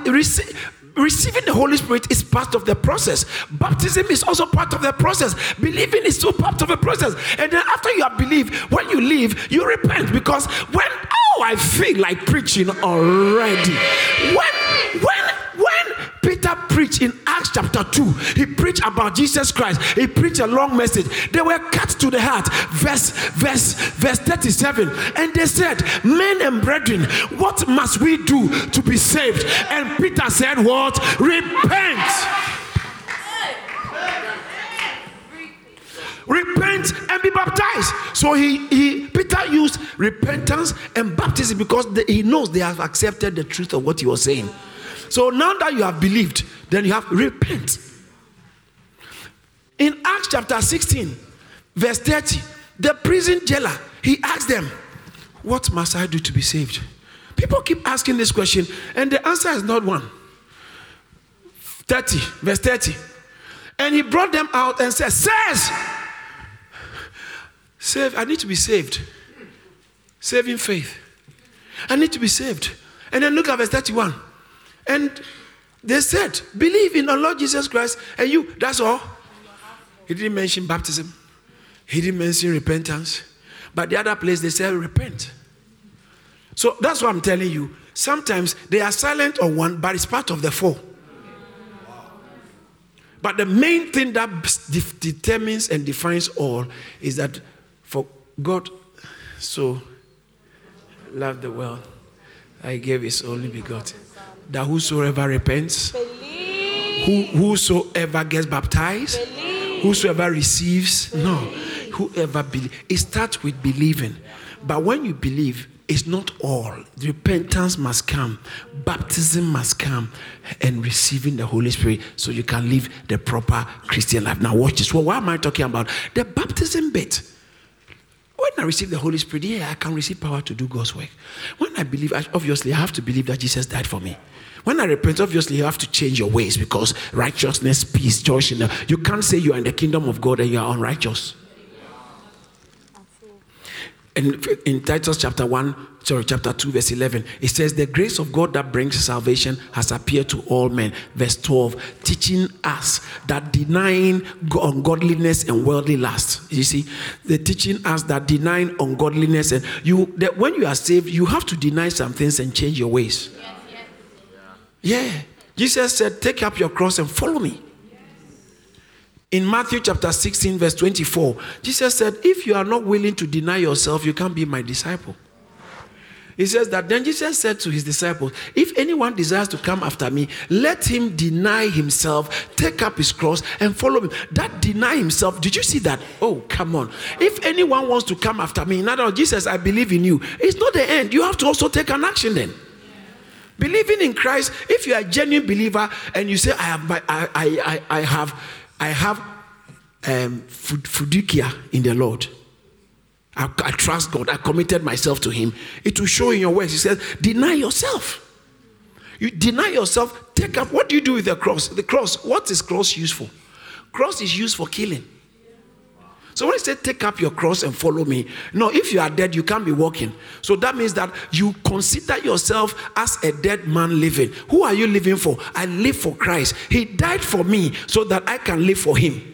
[0.95, 3.25] receiving the Holy Spirit is part of the process.
[3.51, 5.35] Baptism is also part of the process.
[5.55, 7.15] Believing is still part of the process.
[7.37, 10.87] And then after you have believed, when you leave, you repent because when
[11.37, 13.73] oh I feel like preaching already.
[14.35, 15.34] When when
[16.25, 18.03] Peter preached in Acts chapter 2,
[18.35, 19.79] he preached about Jesus Christ.
[19.93, 21.29] He preached a long message.
[21.29, 22.51] They were cut to the heart.
[22.73, 24.89] Verse, verse, verse 37.
[25.15, 27.03] And they said, Men and brethren,
[27.37, 29.45] what must we do to be saved?
[29.69, 30.97] And Peter said, What?
[31.19, 32.01] Repent.
[36.27, 42.51] repent and be baptized so he, he peter used repentance and baptism because he knows
[42.51, 44.49] they have accepted the truth of what he was saying
[45.09, 47.77] so now that you have believed, then you have repent.
[49.77, 51.15] In Acts chapter 16,
[51.75, 52.39] verse 30,
[52.79, 54.69] the prison jailer, he asked them,
[55.43, 56.81] What must I do to be saved?
[57.35, 58.65] People keep asking this question,
[58.95, 60.09] and the answer is not one.
[61.87, 62.95] 30, verse 30.
[63.77, 65.69] And he brought them out and said, Says,
[67.77, 69.01] save, I need to be saved.
[70.19, 70.97] Saving faith.
[71.89, 72.71] I need to be saved.
[73.11, 74.13] And then look at verse 31.
[74.87, 75.21] And
[75.83, 79.01] they said, Believe in the Lord Jesus Christ, and you, that's all.
[80.07, 81.13] He didn't mention baptism,
[81.85, 83.23] he didn't mention repentance.
[83.73, 85.31] But the other place, they said, Repent.
[86.55, 87.75] So that's what I'm telling you.
[87.93, 90.77] Sometimes they are silent on one, but it's part of the four.
[93.21, 94.29] But the main thing that
[94.99, 96.65] determines and defines all
[97.01, 97.39] is that
[97.81, 98.05] for
[98.41, 98.69] God
[99.39, 99.81] so
[101.11, 101.81] loved the world
[102.63, 104.04] I gave his only begotten.
[104.51, 105.91] That whosoever repents,
[107.05, 109.17] who, whosoever gets baptized,
[109.81, 111.35] whosoever receives, no,
[111.93, 112.73] whoever believes.
[112.89, 114.15] It starts with believing.
[114.63, 116.75] But when you believe, it's not all.
[116.97, 118.39] Repentance must come,
[118.85, 120.11] baptism must come,
[120.61, 124.41] and receiving the Holy Spirit so you can live the proper Christian life.
[124.41, 124.93] Now, watch this.
[124.93, 125.89] Well, what am I talking about?
[126.15, 127.21] The baptism bit.
[128.45, 131.09] When I receive the Holy Spirit, yeah, I can receive power to do God's work.
[131.57, 134.15] When I believe, obviously, I have to believe that Jesus died for me.
[134.65, 138.41] When I repent, obviously, you have to change your ways because righteousness, peace, joy,
[138.87, 141.33] you can't say you are in the kingdom of God and you are unrighteous
[144.15, 148.31] in, in Titus chapter 1, sorry, chapter 2, verse 11, it says, The grace of
[148.31, 150.93] God that brings salvation has appeared to all men.
[151.15, 156.49] Verse 12, teaching us that denying ungodliness and worldly lust.
[156.51, 156.85] You see,
[157.25, 161.45] they're teaching us that denying ungodliness and you that when you are saved, you have
[161.47, 163.29] to deny some things and change your ways.
[164.81, 165.11] Yeah.
[165.57, 167.64] Jesus said, Take up your cross and follow me.
[169.31, 173.57] In Matthew chapter 16, verse 24, Jesus said, If you are not willing to deny
[173.57, 175.15] yourself, you can't be my disciple.
[176.37, 180.11] He says that then Jesus said to his disciples, If anyone desires to come after
[180.11, 184.09] me, let him deny himself, take up his cross, and follow me.
[184.33, 185.99] That deny himself, did you see that?
[186.21, 186.91] Oh, come on.
[187.21, 190.19] If anyone wants to come after me, in other words, Jesus, I believe in you.
[190.39, 191.13] It's not the end.
[191.13, 192.53] You have to also take an action then.
[193.57, 197.01] Believing in Christ, if you are a genuine believer and you say, I have, I,
[197.07, 198.37] I, I, I have
[198.79, 199.19] I have
[200.07, 202.27] um, fiducia in the Lord.
[203.35, 204.29] I, I, trust God.
[204.29, 205.53] I committed myself to Him.
[205.83, 206.71] It will show in your works.
[206.71, 208.21] He says, deny yourself.
[209.19, 210.33] You deny yourself.
[210.35, 210.71] Take up.
[210.71, 211.67] What do you do with the cross?
[211.69, 212.23] The cross.
[212.23, 213.29] What is cross used for?
[213.91, 215.05] Cross is used for killing.
[216.35, 219.09] So when I say take up your cross and follow me, no, if you are
[219.09, 220.13] dead, you can't be walking.
[220.41, 224.33] So that means that you consider yourself as a dead man living.
[224.49, 225.37] Who are you living for?
[225.55, 226.53] I live for Christ.
[226.69, 229.31] He died for me so that I can live for him.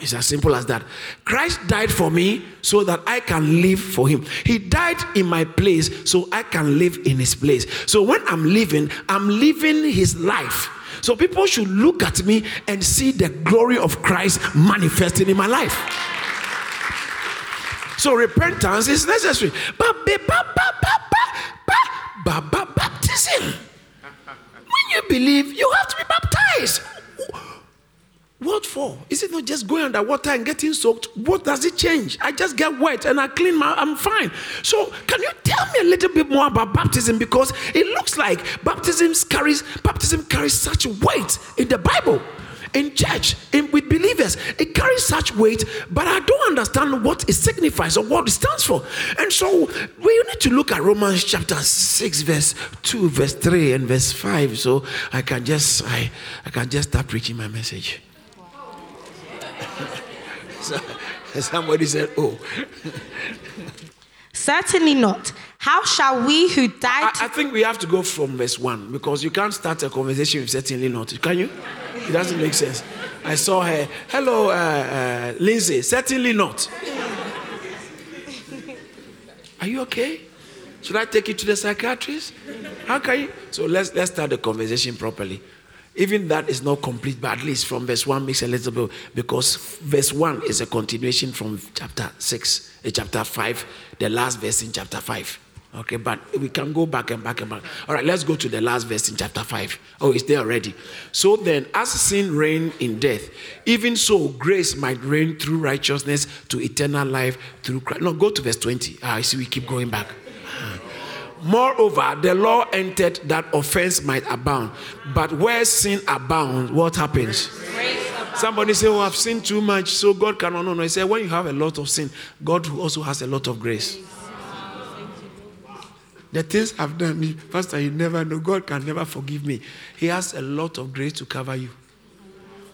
[0.00, 0.82] It's as simple as that.
[1.26, 4.24] Christ died for me so that I can live for him.
[4.46, 7.66] He died in my place so I can live in his place.
[7.90, 10.70] So when I'm living, I'm living his life.
[11.00, 15.46] So people should look at me and see the glory of Christ manifesting in my
[15.46, 15.76] life.
[17.98, 19.52] So repentance is necessary.
[22.76, 23.54] Baptism.
[24.02, 26.82] When you believe, you have to be baptized.
[28.40, 28.96] What for?
[29.10, 31.08] Is it not just going underwater and getting soaked?
[31.16, 32.18] What does it change?
[32.20, 34.30] I just get wet and I clean my I'm fine.
[34.62, 37.18] So can you tell me a little bit more about baptism?
[37.18, 42.22] Because it looks like baptism carries baptism carries such weight in the Bible.
[42.74, 47.32] In church, in, with believers, it carries such weight, but I don't understand what it
[47.32, 48.84] signifies or what it stands for.
[49.18, 49.66] And so
[50.04, 54.58] we need to look at Romans chapter 6, verse 2, verse 3, and verse 5.
[54.58, 56.10] So I can just I,
[56.44, 58.02] I can just start preaching my message.
[61.40, 62.38] Somebody said, Oh.
[64.32, 65.32] Certainly not.
[65.58, 67.12] How shall we who died?
[67.16, 69.90] I, I, think we have to go from verse 1 because you can't start a
[69.90, 71.20] conversation with certainly not.
[71.20, 71.50] Can you?
[71.96, 72.84] It doesn't make sense.
[73.24, 73.88] I saw her.
[74.08, 75.82] Hello, uh, uh, Lindsay.
[75.82, 76.70] Certainly not.
[79.60, 80.20] Are you okay?
[80.82, 82.32] Should I take you to the psychiatrist?
[82.86, 83.32] How can you?
[83.50, 85.42] So let's, let's start the conversation properly.
[85.98, 88.90] Even that is not complete, but at least from verse 1 makes a little bit
[89.16, 93.66] because verse 1 is a continuation from chapter 6, uh, chapter 5,
[93.98, 95.40] the last verse in chapter 5.
[95.74, 97.62] Okay, but we can go back and back and back.
[97.88, 99.78] All right, let's go to the last verse in chapter 5.
[100.00, 100.72] Oh, it's there already.
[101.10, 103.28] So then, as sin reigned in death,
[103.66, 108.02] even so grace might reign through righteousness to eternal life through Christ.
[108.02, 108.98] No, go to verse 20.
[109.02, 110.06] Ah, I see we keep going back.
[111.42, 114.72] Moreover, the law entered that offense might abound.
[115.14, 117.50] But where sin abounds, what happens?
[118.34, 120.62] Somebody say, Oh, I've sinned too much, so God cannot.
[120.62, 120.82] No, no.
[120.82, 122.10] He said, When you have a lot of sin,
[122.42, 123.98] God also has a lot of grace.
[126.30, 128.38] The things I've done, me, Pastor, you never know.
[128.38, 129.60] God can never forgive me.
[129.96, 131.70] He has a lot of grace to cover you.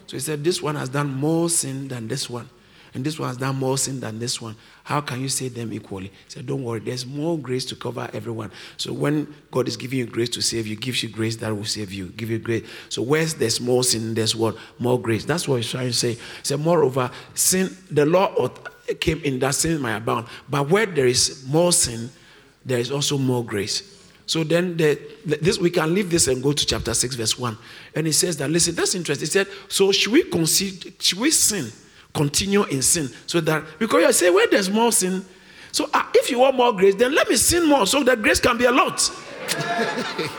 [0.07, 2.49] So he said, This one has done more sin than this one
[2.95, 4.55] and this one has done more sin than this one.
[4.85, 6.07] How can you say them equally?
[6.07, 8.51] He said, Don't worry, there's more grace to cover everyone.
[8.77, 11.65] So when God is giving you grace to save you, gives you grace that will
[11.65, 12.07] save you.
[12.07, 12.65] Give you grace.
[12.87, 14.55] So where's there's more sin, there's what?
[14.79, 15.25] More grace.
[15.25, 16.13] That's what he's trying to say.
[16.13, 18.49] He said, Moreover, sin, the law
[19.01, 20.27] came in that sin might abound.
[20.47, 22.09] But where there is more sin,
[22.65, 23.91] there is also more grace.
[24.25, 27.57] So then the, this we can leave this and go to chapter 6, verse 1.
[27.93, 29.25] And he says that, listen, that's interesting.
[29.25, 31.73] He said, So should we concede, should we sin?
[32.15, 33.09] Continue in sin.
[33.27, 35.23] So that, because you say, where there's more sin,
[35.71, 38.39] so uh, if you want more grace, then let me sin more so that grace
[38.39, 39.11] can be a lot.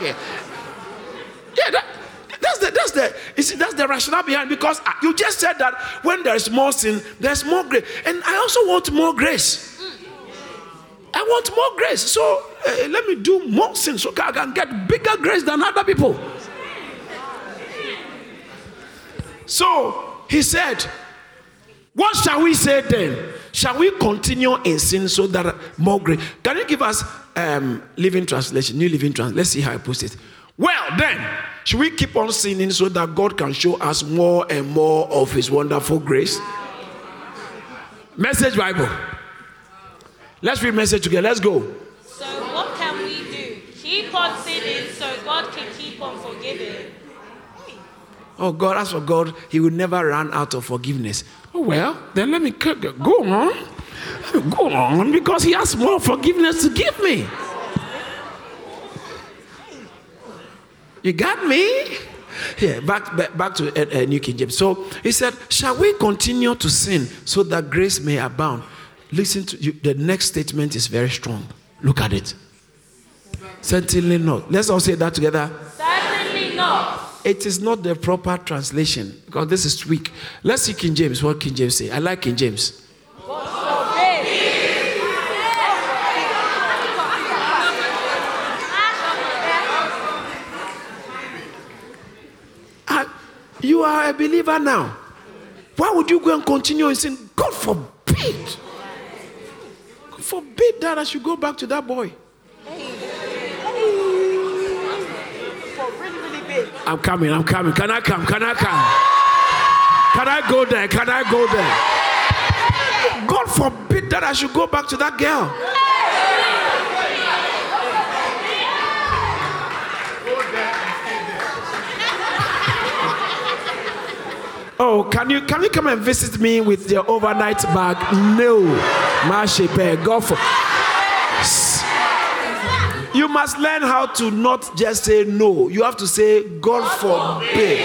[0.01, 0.15] yeah,
[1.71, 1.85] that,
[2.41, 5.53] that's the that's the you see, that's the rationale behind because uh, you just said
[5.59, 9.79] that when there is more sin, there's more grace, and I also want more grace.
[11.13, 14.87] I want more grace, so uh, let me do more sin so I can get
[14.87, 16.19] bigger grace than other people.
[19.45, 20.85] So he said,
[21.97, 23.33] What shall we say then?
[23.51, 26.21] Shall we continue in sin so that more grace?
[26.43, 27.03] Can you give us
[27.35, 29.35] um, Living Translation, New Living Translation?
[29.35, 30.15] Let's see how I put it.
[30.59, 31.19] Well, then,
[31.63, 35.31] should we keep on sinning so that God can show us more and more of
[35.31, 36.37] His wonderful grace?
[38.15, 38.87] Message Bible.
[40.43, 41.27] Let's read message together.
[41.27, 41.61] Let's go.
[42.05, 43.57] So what can we do?
[43.73, 46.91] Keep on sinning so God can keep on forgiving.
[48.39, 51.23] Oh, God, as for God, He will never run out of forgiveness.
[51.57, 52.71] Oh, well, then let me go
[53.23, 53.51] on.
[54.51, 57.25] Go on, because He has more forgiveness to give me.
[61.01, 61.97] You got me?
[62.59, 64.55] Yeah, back, back, back to uh, uh, New King James.
[64.55, 68.61] So he said, Shall we continue to sin so that grace may abound?
[69.11, 69.71] Listen to you.
[69.71, 71.47] The next statement is very strong.
[71.81, 72.35] Look at it.
[73.61, 74.51] Certainly not.
[74.51, 75.49] Let's all say that together.
[75.75, 77.06] Certainly not.
[77.27, 80.13] It is not the proper translation because this is weak.
[80.43, 81.21] Let's see King James.
[81.21, 81.91] What King James say?
[81.91, 82.87] I like King James.
[92.87, 93.13] Ah,
[93.59, 94.95] you are a believer now.
[95.75, 97.29] Why would you go and continue in sin?
[97.35, 98.55] God forbid.
[100.11, 102.13] God forbid that I should go back to that boy.
[106.85, 107.73] I'm coming, I'm coming.
[107.73, 108.25] Can I come?
[108.25, 109.17] Can I come?
[110.13, 110.87] Can I go there?
[110.87, 113.27] Can I go there?
[113.27, 115.53] God forbid that I should go back to that girl.
[124.79, 127.97] Oh, can you can you come and visit me with your overnight bag?
[128.37, 128.61] No,
[129.27, 130.66] Mashepe, God for.
[133.17, 135.69] You must learn how to not just say no.
[135.69, 137.79] You have to say God forbid.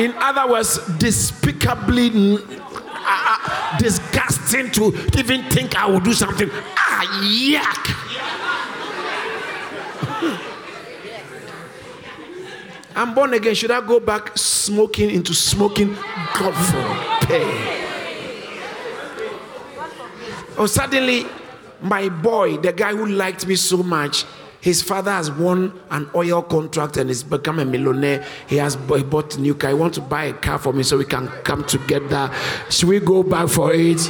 [0.00, 4.86] In other words, despicably uh, disgusting to
[5.16, 6.50] even think I will do something.
[6.52, 7.86] Ah, yuck.
[12.96, 13.54] I'm born again.
[13.54, 15.94] Should I go back smoking into smoking?
[15.94, 16.52] God
[17.20, 17.46] forbid.
[20.58, 21.26] Oh, suddenly,
[21.82, 24.24] my boy, the guy who liked me so much,
[24.60, 28.24] his father has won an oil contract and has become a millionaire.
[28.46, 29.70] He has he bought a new car.
[29.70, 32.30] He wants to buy a car for me so we can come together.
[32.68, 34.00] Should we go back for it?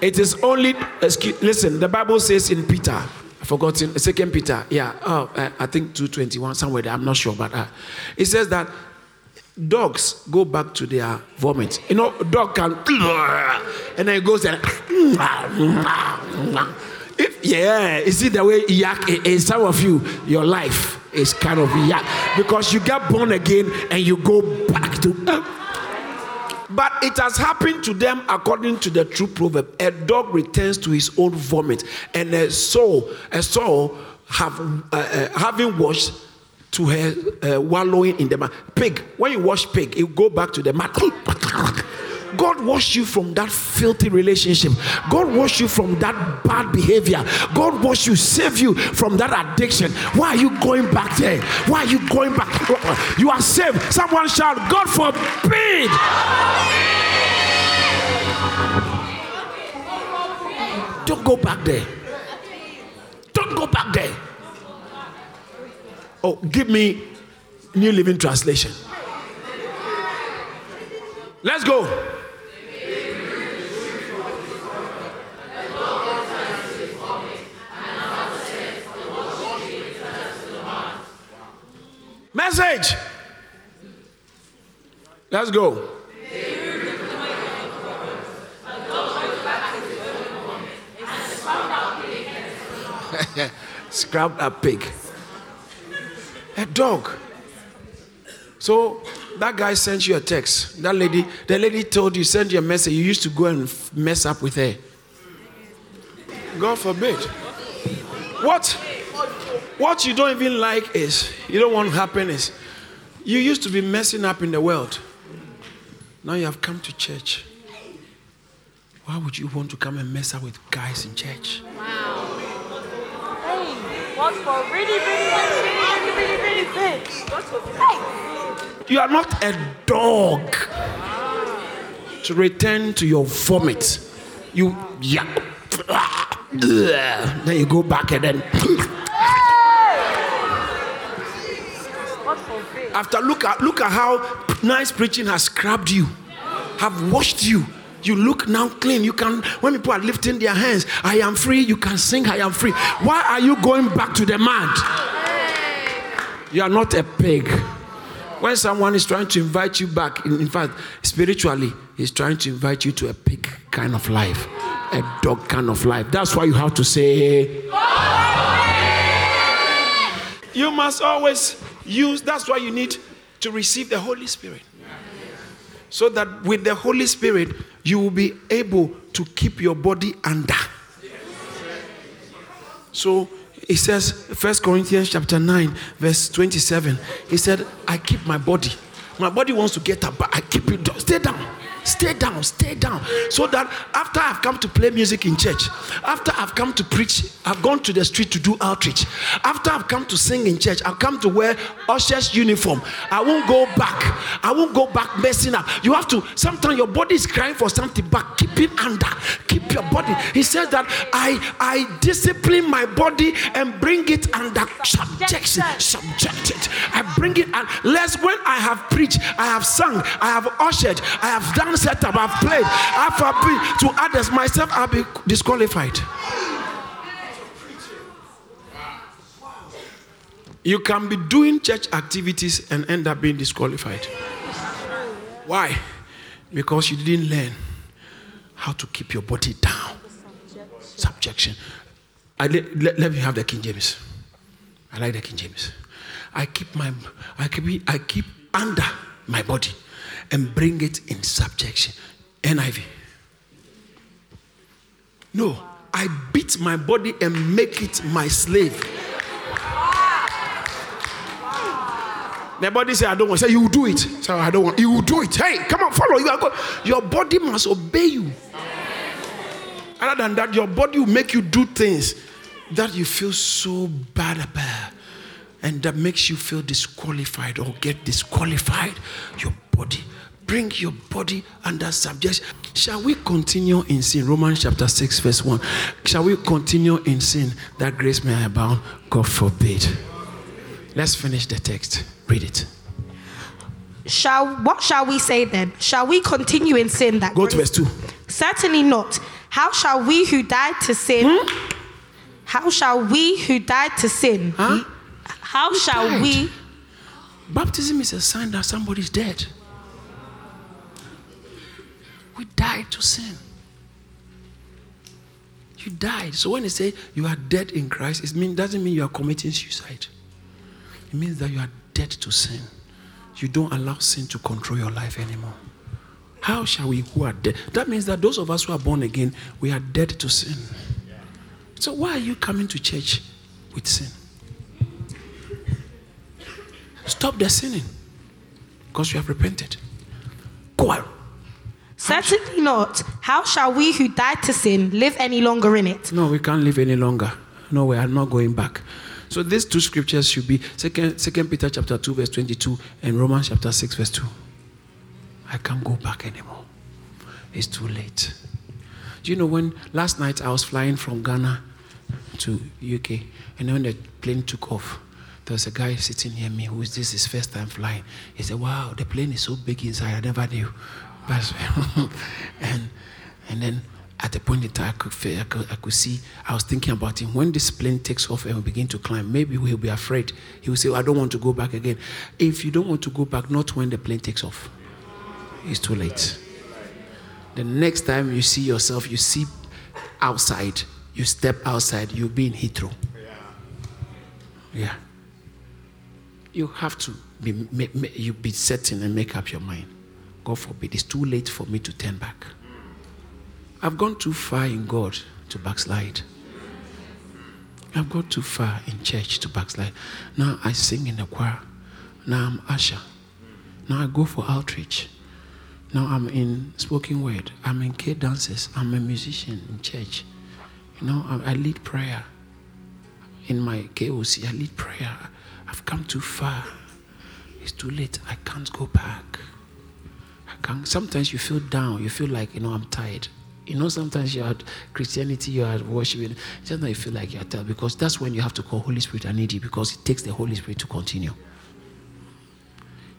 [0.00, 1.80] It is only excuse, listen.
[1.80, 5.94] The Bible says in Peter, I forgot in Second Peter, yeah, oh, uh, I think
[5.94, 6.92] two twenty one somewhere there.
[6.92, 7.66] I'm not sure, but uh,
[8.16, 8.70] it says that
[9.66, 11.80] dogs go back to their vomit.
[11.88, 12.74] You know, dog can
[13.96, 14.60] and then it goes and
[17.18, 21.58] if, yeah, you see the way yak in some of you, your life is kind
[21.58, 22.04] of yak
[22.36, 25.12] because you get born again and you go back to.
[26.70, 29.74] But it has happened to them according to the true proverb.
[29.80, 31.82] A dog returns to his own vomit,
[32.14, 33.96] and a soul, a soul
[34.28, 36.12] have uh, uh, having washed
[36.72, 38.52] to her uh, wallowing in the mud.
[38.74, 40.92] Pig, when you wash pig, you go back to the mud.
[42.36, 44.72] God washed you from that filthy relationship.
[45.10, 47.24] God washed you from that bad behavior.
[47.54, 49.90] God washed you, save you from that addiction.
[50.14, 51.40] Why are you going back there?
[51.66, 53.18] Why are you going back?
[53.18, 53.80] You are saved.
[53.92, 55.90] Someone shout, God forbid.
[61.06, 61.86] Don't go back there.
[63.32, 64.14] Don't go back there.
[66.22, 67.02] Oh, give me
[67.74, 68.72] New Living Translation.
[71.42, 71.84] Let's go.
[82.34, 82.96] Message.
[85.30, 85.88] Let's go.
[93.90, 94.84] Scrap a pig.
[96.58, 97.08] A dog.
[98.58, 99.00] So
[99.38, 100.82] that guy sent you a text.
[100.82, 102.92] That lady, the lady told you, send you a message.
[102.92, 104.74] You used to go and mess up with her.
[106.58, 107.16] God forbid.
[108.42, 108.66] What?
[109.78, 112.50] What you don't even like is, you don't want happiness.
[113.24, 114.98] You used to be messing up in the world.
[116.24, 117.44] Now you have come to church.
[119.04, 121.62] Why would you want to come and mess up with guys in church?
[121.76, 122.36] Wow.
[123.46, 125.97] Hey, what's for really, really, really, really,
[128.88, 129.54] You are not a
[129.84, 130.56] dog
[132.24, 134.00] to return to your vomit.
[134.54, 135.26] You yeah.
[136.50, 138.42] Then you go back and then
[142.94, 146.06] after look at look at how nice preaching has scrubbed you,
[146.78, 147.66] have washed you.
[148.02, 149.04] You look now clean.
[149.04, 151.60] You can when people are lifting their hands, I am free.
[151.60, 152.72] You can sing, I am free.
[153.02, 155.07] Why are you going back to the mud?
[156.50, 157.48] You are not a pig.
[158.40, 160.72] When someone is trying to invite you back, in, fact,
[161.02, 164.46] spiritually, he's trying to invite you to a pig kind of life,
[164.92, 166.06] a dog kind of life.
[166.10, 167.64] That's why you have to say.
[170.54, 172.96] You must always use, that's why you need
[173.40, 174.62] to receive the Holy Spirit.
[175.90, 177.48] So that with the Holy Spirit,
[177.82, 180.54] you will be able to keep your body under.
[182.92, 183.28] So
[183.68, 186.98] it says, First Corinthians chapter 9, verse 27.
[187.28, 188.72] He said, I keep my body.
[189.18, 190.88] My body wants to get up, but I keep it.
[191.00, 191.38] Stay down.
[191.88, 193.02] Stay down, stay down.
[193.30, 195.68] So that after I've come to play music in church,
[196.04, 199.06] after I've come to preach, I've gone to the street to do outreach.
[199.42, 201.56] After I've come to sing in church, I've come to wear
[201.88, 202.82] usher's uniform.
[203.10, 203.98] I won't go back.
[204.44, 205.66] I won't go back messing up.
[205.82, 209.06] You have to, sometimes your body is crying for something, but keep it under.
[209.46, 210.14] Keep your body.
[210.34, 215.64] He says that I I discipline my body and bring it under subjection.
[215.78, 216.68] Subject it.
[216.92, 221.00] I bring it and lest when I have preached, I have sung, I have ushered,
[221.22, 225.98] I have done setup, I've played, I've appealed to others, myself, I'll be disqualified.
[230.64, 234.04] You can be doing church activities and end up being disqualified.
[235.46, 235.78] Why?
[236.52, 237.52] Because you didn't learn
[238.54, 239.96] how to keep your body down.
[240.80, 241.54] Subjection.
[242.38, 243.96] I, let me have the King James.
[244.92, 245.72] I like the King James.
[246.34, 246.92] I keep my
[247.38, 248.84] I keep I keep under
[249.26, 249.70] my body
[250.30, 251.94] and bring it in subjection.
[252.42, 252.82] NIV.
[255.34, 255.56] No,
[255.92, 258.82] I beat my body and make it my slave.
[262.60, 263.40] The body say, I don't want.
[263.40, 263.98] Say, you do it.
[263.98, 264.78] So I don't want.
[264.80, 265.34] You will do it.
[265.36, 266.18] Hey, come on, follow.
[266.18, 266.52] You are go-
[266.84, 268.32] Your body must obey you.
[270.00, 272.14] Other than that, your body will make you do things
[272.72, 274.92] that you feel so bad about.
[275.62, 278.94] And that makes you feel disqualified or get disqualified.
[279.38, 280.02] Your body.
[280.48, 282.46] Bring your body under subjection.
[282.72, 284.26] Shall we continue in sin?
[284.26, 285.60] Romans chapter 6, verse 1.
[286.06, 288.80] Shall we continue in sin that grace may abound?
[289.10, 289.86] God forbid.
[290.94, 292.02] Let's finish the text.
[292.28, 292.66] Read it.
[294.06, 295.74] Shall what shall we say then?
[295.80, 297.86] Shall we continue in sin that Go to verse 2.
[298.26, 299.20] Certainly not.
[299.50, 301.26] How shall we who died to sin?
[301.28, 301.74] Hmm?
[302.46, 304.52] How shall we who died to sin?
[304.56, 304.82] Huh?
[305.26, 306.22] How shall died?
[306.22, 306.50] we?
[307.50, 309.44] Baptism is a sign that somebody's dead.
[312.38, 313.34] We died to sin.
[315.78, 316.36] You died.
[316.36, 319.08] So when they say you are dead in Christ, it mean, doesn't mean you are
[319.08, 320.06] committing suicide.
[321.08, 322.60] It means that you are dead to sin.
[323.36, 325.54] You don't allow sin to control your life anymore.
[326.40, 327.56] How shall we who are dead?
[327.72, 330.56] That means that those of us who are born again, we are dead to sin.
[331.80, 333.22] So why are you coming to church
[333.74, 334.08] with sin?
[337.06, 337.82] Stop the sinning
[338.88, 339.76] because you have repented.
[340.76, 341.17] Go out.
[341.98, 343.02] Certainly not.
[343.20, 346.12] How shall we who died to sin live any longer in it?
[346.12, 347.30] No, we can't live any longer.
[347.70, 348.80] No, we are not going back.
[349.28, 353.48] So these two scriptures should be second, second Peter chapter 2, verse 22, and Romans
[353.48, 354.24] chapter 6, verse 2.
[355.50, 356.64] I can't go back anymore.
[357.52, 358.32] It's too late.
[359.22, 361.62] Do you know when last night I was flying from Ghana
[362.38, 362.60] to
[362.94, 363.22] UK,
[363.58, 365.00] and when the plane took off,
[365.44, 368.04] there was a guy sitting near me who is this his first time flying.
[368.34, 370.72] He said, Wow, the plane is so big inside, I never knew.
[371.28, 371.54] But,
[372.60, 372.88] and
[373.48, 373.82] and then
[374.20, 376.18] at the point in time, I could, I, could, I could see,
[376.48, 377.32] I was thinking about him.
[377.34, 380.32] When this plane takes off and we begin to climb, maybe he'll be afraid.
[380.60, 381.98] He will say, I don't want to go back again.
[382.38, 384.68] If you don't want to go back, not when the plane takes off,
[385.64, 386.38] it's too late.
[387.54, 389.44] The next time you see yourself, you see
[390.20, 390.82] outside,
[391.14, 392.92] you step outside, you'll be in Heathrow.
[394.74, 394.94] Yeah.
[396.52, 397.68] You have to be,
[398.14, 399.86] you be certain and make up your mind.
[400.48, 402.46] God forbid, it's too late for me to turn back.
[403.82, 405.14] I've gone too far in God
[405.50, 406.22] to backslide.
[407.94, 409.92] I've gone too far in church to backslide.
[410.38, 411.58] Now I sing in the choir.
[412.26, 412.96] Now I'm usher.
[413.90, 415.10] Now I go for outreach.
[415.92, 417.50] Now I'm in spoken word.
[417.62, 418.70] I'm in K dances.
[418.74, 420.24] I'm a musician in church.
[420.98, 422.24] You know, I, I lead prayer.
[423.48, 425.14] In my KOC, I lead prayer.
[425.68, 426.64] I've come too far.
[427.60, 428.18] It's too late.
[428.26, 429.40] I can't go back.
[430.58, 430.86] I can't.
[430.86, 432.02] Sometimes you feel down.
[432.02, 433.28] You feel like, you know, I'm tired.
[433.66, 436.36] You know, sometimes you're at Christianity, you're at worshiping.
[436.64, 439.26] Sometimes you feel like you're tired because that's when you have to call Holy Spirit,
[439.26, 441.32] I need you because it takes the Holy Spirit to continue.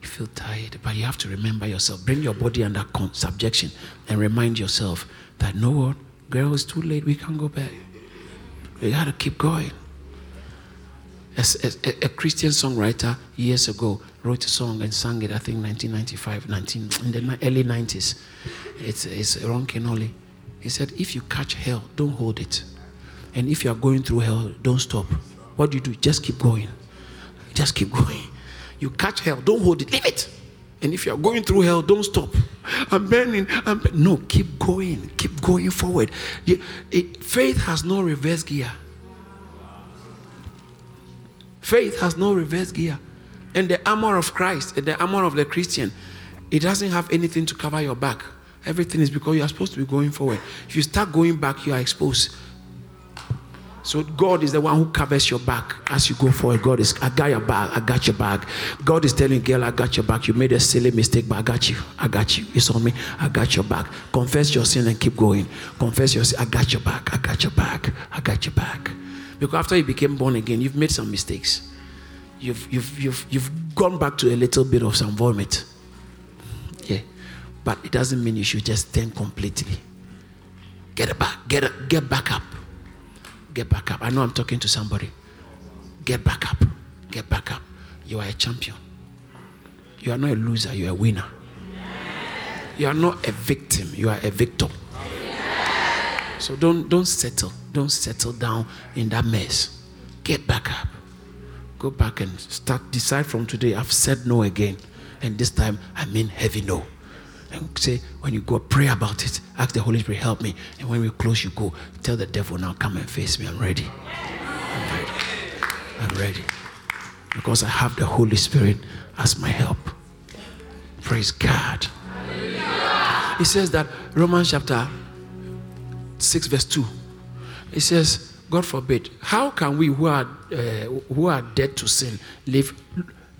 [0.02, 2.04] You feel tired, but you have to remember yourself.
[2.04, 3.70] Bring your body under subjection
[4.08, 5.06] and remind yourself
[5.38, 5.94] that no
[6.30, 7.04] girl, it's too late.
[7.04, 7.70] We can't go back.
[8.80, 9.72] We got to keep going.
[11.36, 15.62] As, a, a Christian songwriter years ago wrote a song and sang it, I think
[15.62, 18.20] 1995, 19, in the early 90s.
[18.78, 20.10] It's, it's Ron Kenoly.
[20.60, 22.64] He said, if you catch hell, don't hold it.
[23.34, 25.06] And if you are going through hell, don't stop.
[25.56, 25.94] What do you do?
[25.94, 26.68] Just keep going.
[27.54, 28.22] Just keep going.
[28.78, 30.28] You catch hell, don't hold it, leave it.
[30.82, 32.34] And if you are going through hell, don't stop.
[32.90, 33.46] I'm burning.
[33.66, 35.10] I'm bur- no, keep going.
[35.16, 36.10] Keep going forward.
[37.20, 38.72] Faith has no reverse gear.
[41.60, 42.98] Faith has no reverse gear.
[43.54, 45.92] And the armor of Christ, the armor of the Christian,
[46.50, 48.24] it doesn't have anything to cover your back.
[48.66, 50.38] Everything is because you are supposed to be going forward.
[50.68, 52.34] If you start going back, you are exposed.
[53.82, 56.62] So God is the one who covers your back as you go forward.
[56.62, 58.46] God is, I got your back, I got your back.
[58.84, 60.28] God is telling girl, I got your back.
[60.28, 61.76] You made a silly mistake, but I got you.
[61.98, 62.44] I got you.
[62.54, 62.92] It's on me.
[63.18, 63.86] I got your back.
[64.12, 65.46] Confess your sin and keep going.
[65.78, 66.38] Confess your sin.
[66.38, 67.12] I got your back.
[67.14, 67.90] I got your back.
[68.12, 68.90] I got your back.
[69.40, 71.68] Because after you became born again, you've made some mistakes.
[72.38, 75.64] You've you've you've you've gone back to a little bit of some vomit.
[76.84, 77.00] Yeah.
[77.64, 79.78] But it doesn't mean you should just turn completely.
[80.94, 81.48] Get back.
[81.48, 82.42] Get get back up.
[83.52, 84.02] Get back up.
[84.02, 85.10] I know I'm talking to somebody.
[86.04, 86.62] Get back up.
[87.10, 87.62] Get back up.
[88.06, 88.76] You are a champion.
[90.00, 91.24] You are not a loser, you are a winner.
[92.78, 94.68] You are not a victim, you are a victor.
[96.40, 97.52] So don't don't settle.
[97.72, 98.66] Don't settle down
[98.96, 99.82] in that mess.
[100.24, 100.88] Get back up.
[101.78, 103.74] Go back and start decide from today.
[103.74, 104.76] I've said no again.
[105.22, 106.84] And this time I mean heavy no.
[107.52, 110.54] And say, when you go pray about it, ask the Holy Spirit, help me.
[110.78, 111.72] And when we close, you go,
[112.02, 113.46] tell the devil, now come and face me.
[113.46, 113.86] I'm ready.
[114.08, 115.12] I'm ready.
[115.98, 116.44] I'm ready.
[117.34, 118.76] Because I have the Holy Spirit
[119.18, 119.78] as my help.
[121.02, 121.86] Praise God.
[123.40, 124.86] It says that Romans chapter
[126.22, 126.84] 6, verse 2.
[127.72, 130.56] It says, God forbid, how can we who are uh,
[131.14, 132.74] who are dead to sin live?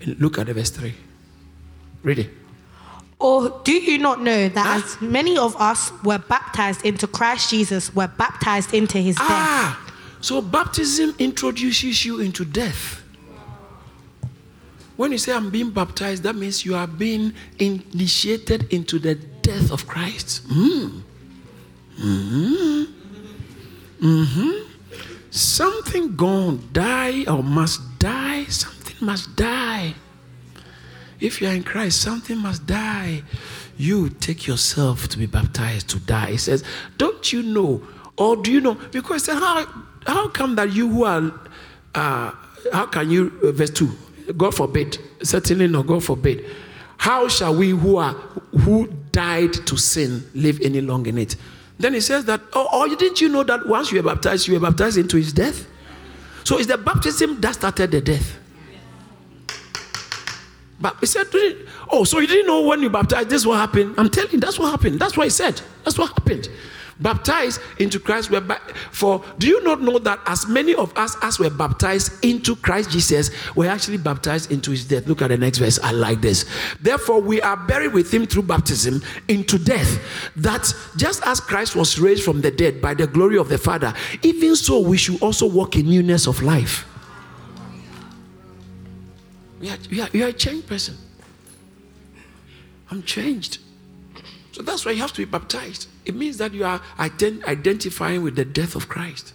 [0.05, 0.93] Look at the verse 3.
[2.03, 2.29] Read it.
[3.19, 4.81] Or do you not know that Huh?
[4.83, 9.27] as many of us were baptized into Christ Jesus, were baptized into his death?
[9.29, 13.03] Ah, so baptism introduces you into death.
[14.97, 19.71] When you say I'm being baptized, that means you are being initiated into the death
[19.71, 20.47] of Christ.
[20.47, 21.01] Mm.
[21.97, 22.83] Hmm
[24.01, 24.67] Mm-hmm.
[25.29, 28.45] Something gonna die or must die.
[28.45, 29.93] Something must die.
[31.19, 33.21] If you are in Christ, something must die.
[33.77, 36.31] You take yourself to be baptized to die.
[36.31, 36.63] It says,
[36.97, 37.81] Don't you know?
[38.17, 38.73] Or do you know?
[38.91, 39.67] Because how,
[40.07, 41.31] how come that you who are,
[41.93, 42.31] uh,
[42.73, 43.87] how can you, uh, verse 2,
[44.35, 46.45] God forbid, certainly not, God forbid.
[46.97, 51.35] How shall we who are, who died to sin live any longer in it?
[51.81, 54.53] Then it says that, oh, oh, didn't you know that once you were baptized, you
[54.53, 55.67] were baptized into his death?
[56.43, 58.37] So it's the baptism that started the death.
[60.79, 63.93] But he said, "Didn't- Oh, so you didn't know when you baptized, this will happen?
[63.97, 64.99] I'm telling you, that's what happened.
[64.99, 65.61] That's what he said.
[65.83, 66.49] That's what happened.
[67.01, 68.29] Baptized into Christ.
[68.29, 72.23] Were ba- for do you not know that as many of us as were baptized
[72.23, 75.07] into Christ Jesus were actually baptized into his death?
[75.07, 75.79] Look at the next verse.
[75.83, 76.45] I like this.
[76.79, 79.99] Therefore, we are buried with him through baptism into death.
[80.35, 83.93] That just as Christ was raised from the dead by the glory of the Father,
[84.21, 86.85] even so we should also walk in newness of life.
[89.61, 90.97] You are, are, you are a changed person.
[92.89, 93.59] I'm changed.
[94.61, 95.87] So that's why you have to be baptized.
[96.05, 99.33] It means that you are ident- identifying with the death of Christ.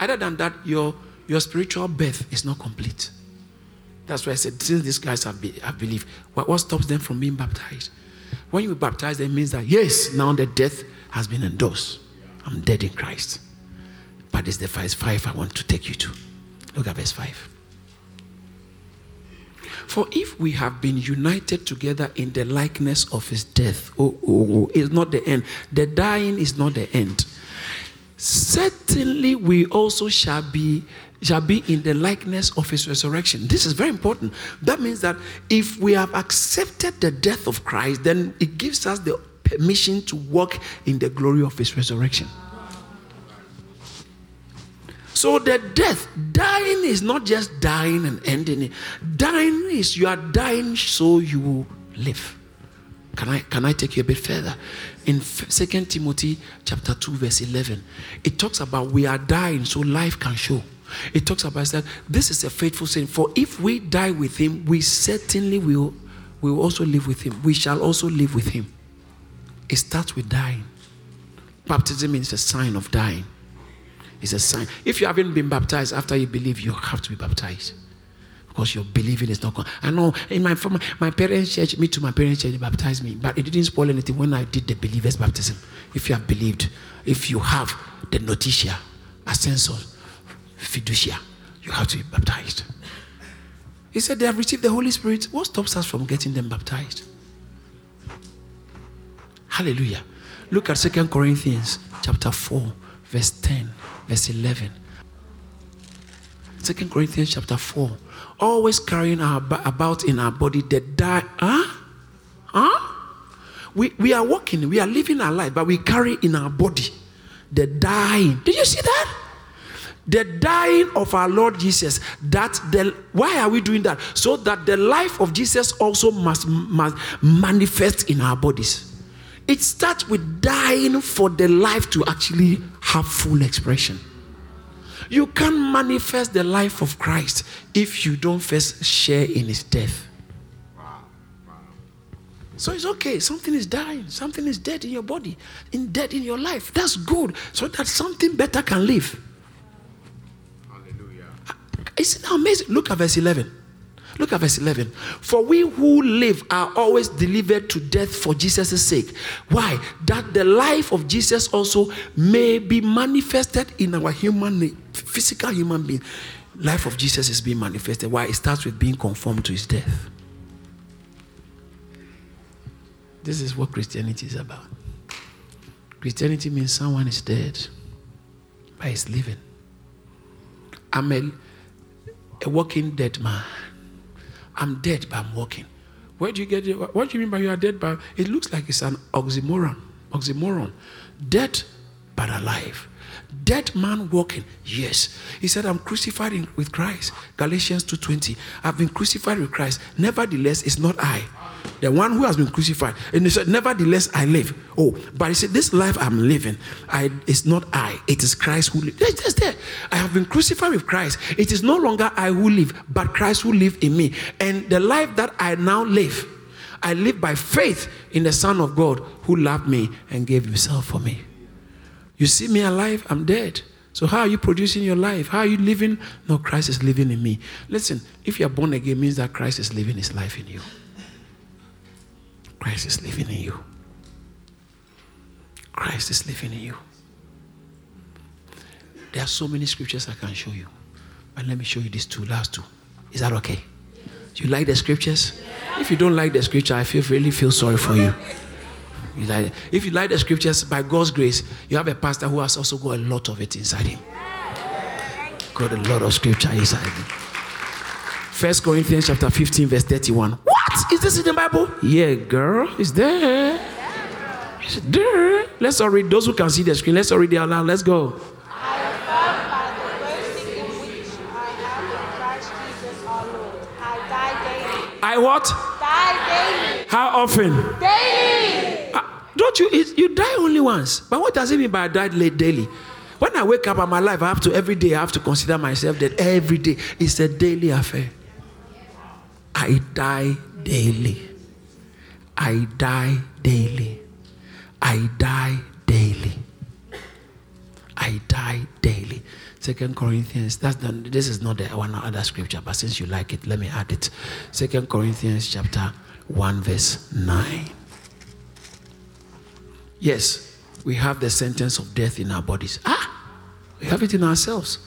[0.00, 0.92] Other than that, your,
[1.28, 3.12] your spiritual birth is not complete.
[4.06, 6.98] That's why I said, since these guys have, be, have believed, what, what stops them
[6.98, 7.90] from being baptized?
[8.50, 12.00] When you baptize, it means that, yes, now the death has been endorsed.
[12.44, 13.38] I'm dead in Christ.
[14.32, 16.10] But it's the verse 5 I want to take you to.
[16.74, 17.55] Look at verse 5.
[19.86, 24.70] For if we have been united together in the likeness of his death, oh, oh,
[24.74, 25.44] oh, not the end.
[25.72, 27.24] The dying is not the end.
[28.16, 30.82] Certainly, we also shall be
[31.22, 33.46] shall be in the likeness of his resurrection.
[33.46, 34.34] This is very important.
[34.62, 35.16] That means that
[35.48, 40.16] if we have accepted the death of Christ, then it gives us the permission to
[40.16, 42.26] walk in the glory of his resurrection.
[45.16, 48.72] So the death, dying is not just dying and ending it.
[49.16, 52.36] Dying is you are dying so you will live.
[53.16, 54.54] Can I can I take you a bit further?
[55.06, 56.36] In Second Timothy
[56.66, 57.82] chapter 2, verse 11,
[58.24, 60.62] it talks about we are dying so life can show.
[61.14, 63.06] It talks about that this is a faithful saying.
[63.06, 65.94] For if we die with him, we certainly will,
[66.42, 67.40] will also live with him.
[67.42, 68.70] We shall also live with him.
[69.70, 70.64] It starts with dying.
[71.66, 73.24] Baptism is a sign of dying.
[74.20, 74.66] It's a sign.
[74.84, 77.74] If you haven't been baptized after you believe, you have to be baptized.
[78.48, 79.66] Because your believing is not gone.
[79.82, 80.56] I know in my
[80.98, 83.90] my parents' church, me to my parents' church, they baptized me, but it didn't spoil
[83.90, 85.56] anything when I did the believer's baptism.
[85.94, 86.70] If you have believed,
[87.04, 87.74] if you have
[88.10, 88.78] the notitia,
[89.26, 89.94] assensus,
[90.58, 91.18] fiducia,
[91.62, 92.62] you have to be baptized.
[93.90, 95.24] He said they have received the Holy Spirit.
[95.32, 97.02] What stops us from getting them baptized?
[99.48, 100.02] Hallelujah.
[100.50, 102.72] Look at Second Corinthians chapter 4,
[103.06, 103.70] verse 10,
[104.08, 104.70] verse 11.
[106.62, 107.96] Second Corinthians chapter 4.
[108.40, 111.22] Always carrying our, about in our body the die.
[111.38, 111.74] Huh?
[112.46, 112.92] Huh?
[113.74, 116.90] We, we are walking, we are living our life, but we carry in our body
[117.52, 118.40] the dying.
[118.44, 119.18] Did you see that?
[120.08, 122.00] The dying of our Lord Jesus.
[122.22, 123.98] That the why are we doing that?
[124.14, 128.92] So that the life of Jesus also must, must manifest in our bodies.
[129.48, 132.58] It starts with dying for the life to actually
[132.96, 133.98] have full expression.
[135.08, 137.44] You can't manifest the life of Christ
[137.74, 140.06] if you don't first share in his death.
[142.56, 143.20] So it's okay.
[143.20, 144.08] Something is dying.
[144.08, 145.36] Something is dead in your body,
[145.72, 146.72] in dead in your life.
[146.72, 147.36] That's good.
[147.52, 149.20] So that something better can live.
[150.70, 151.26] Hallelujah.
[151.98, 152.68] Isn't that amazing?
[152.68, 153.52] Look at verse 11.
[154.18, 154.90] Look at verse 11.
[155.20, 159.14] For we who live are always delivered to death for Jesus' sake.
[159.50, 159.78] Why?
[160.06, 166.02] That the life of Jesus also may be manifested in our human, physical human being.
[166.56, 168.10] Life of Jesus is being manifested.
[168.10, 168.24] Why?
[168.26, 170.10] It starts with being conformed to his death.
[173.22, 174.64] This is what Christianity is about.
[176.00, 177.66] Christianity means someone is dead,
[178.78, 179.36] but he's living.
[180.92, 181.30] I'm a,
[182.44, 183.42] a walking dead man.
[184.56, 185.66] I'm dead, but I'm walking.
[186.18, 186.74] Where do you get it?
[186.94, 187.78] What do you mean by you are dead?
[187.78, 189.76] But it looks like it's an oxymoron.
[190.12, 190.72] Oxymoron.
[191.28, 191.62] Dead,
[192.14, 192.88] but alive.
[193.44, 194.44] Dead man walking.
[194.64, 195.16] Yes.
[195.40, 197.12] He said, I'm crucified in, with Christ.
[197.36, 198.36] Galatians 2.20.
[198.64, 199.80] I've been crucified with Christ.
[199.98, 201.22] Nevertheless, it's not I
[201.80, 202.94] the one who has been crucified.
[203.12, 204.54] And he said, Nevertheless, I live.
[204.78, 206.56] Oh, but he said, This life I'm living,
[206.88, 208.98] I it's not I, it is Christ who lives.
[208.98, 209.54] Just there.
[209.92, 211.18] I have been crucified with Christ.
[211.36, 214.12] It is no longer I who live, but Christ who lives in me.
[214.40, 216.26] And the life that I now live,
[216.82, 220.86] I live by faith in the Son of God who loved me and gave himself
[220.86, 221.20] for me.
[222.16, 223.62] You see me alive, I'm dead.
[223.92, 225.28] So how are you producing your life?
[225.28, 225.98] How are you living?
[226.28, 227.38] No, Christ is living in me.
[227.68, 230.60] Listen, if you're born again, means that Christ is living his life in you.
[232.58, 233.64] Christ is living in you.
[235.72, 236.74] Christ is living in you.
[239.12, 240.66] There are so many scriptures I can show you.
[241.34, 242.64] But let me show you these two, last two.
[243.12, 243.60] Is that okay?
[244.34, 245.40] Do you like the scriptures?
[245.78, 248.14] If you don't like the scripture, I feel really feel sorry for you.
[249.16, 252.40] You like, if you like the scriptures, by God's grace, you have a pastor who
[252.40, 253.98] has also got a lot of it inside him.
[255.54, 257.04] Got a lot of scripture inside him.
[258.32, 260.32] First Corinthians chapter 15, verse 31.
[260.32, 260.92] What?
[260.92, 261.70] Is this in the Bible?
[261.82, 262.68] Yeah, girl.
[262.78, 263.58] It's there.
[264.60, 265.46] It's there.
[265.58, 266.10] Let's all read.
[266.10, 267.66] Those who can see the screen, let's all read it out loud.
[267.66, 268.20] Let's go.
[268.50, 268.82] I
[274.10, 275.00] die daily.
[275.02, 275.44] I what?
[275.80, 276.84] Die daily.
[276.88, 277.52] How often?
[277.80, 278.45] Daily.
[279.36, 279.68] Don't you?
[279.70, 281.00] You die only once.
[281.00, 282.68] But what does it mean by I died late daily?
[283.18, 284.22] When I wake up, I'm alive.
[284.22, 284.94] I have to every day.
[284.94, 288.10] I have to consider myself that every day is a daily affair.
[289.54, 291.22] I die daily.
[292.36, 294.00] I die daily.
[294.82, 296.32] I die daily.
[297.96, 299.22] I die daily.
[299.60, 300.58] Second Corinthians.
[300.58, 303.58] That's the, this is not the one other scripture, but since you like it, let
[303.58, 304.10] me add it.
[304.52, 305.92] Second Corinthians chapter
[306.28, 307.70] one verse nine.
[309.98, 312.78] Yes, we have the sentence of death in our bodies.
[312.84, 313.12] Ah,
[313.80, 314.78] we have it in ourselves.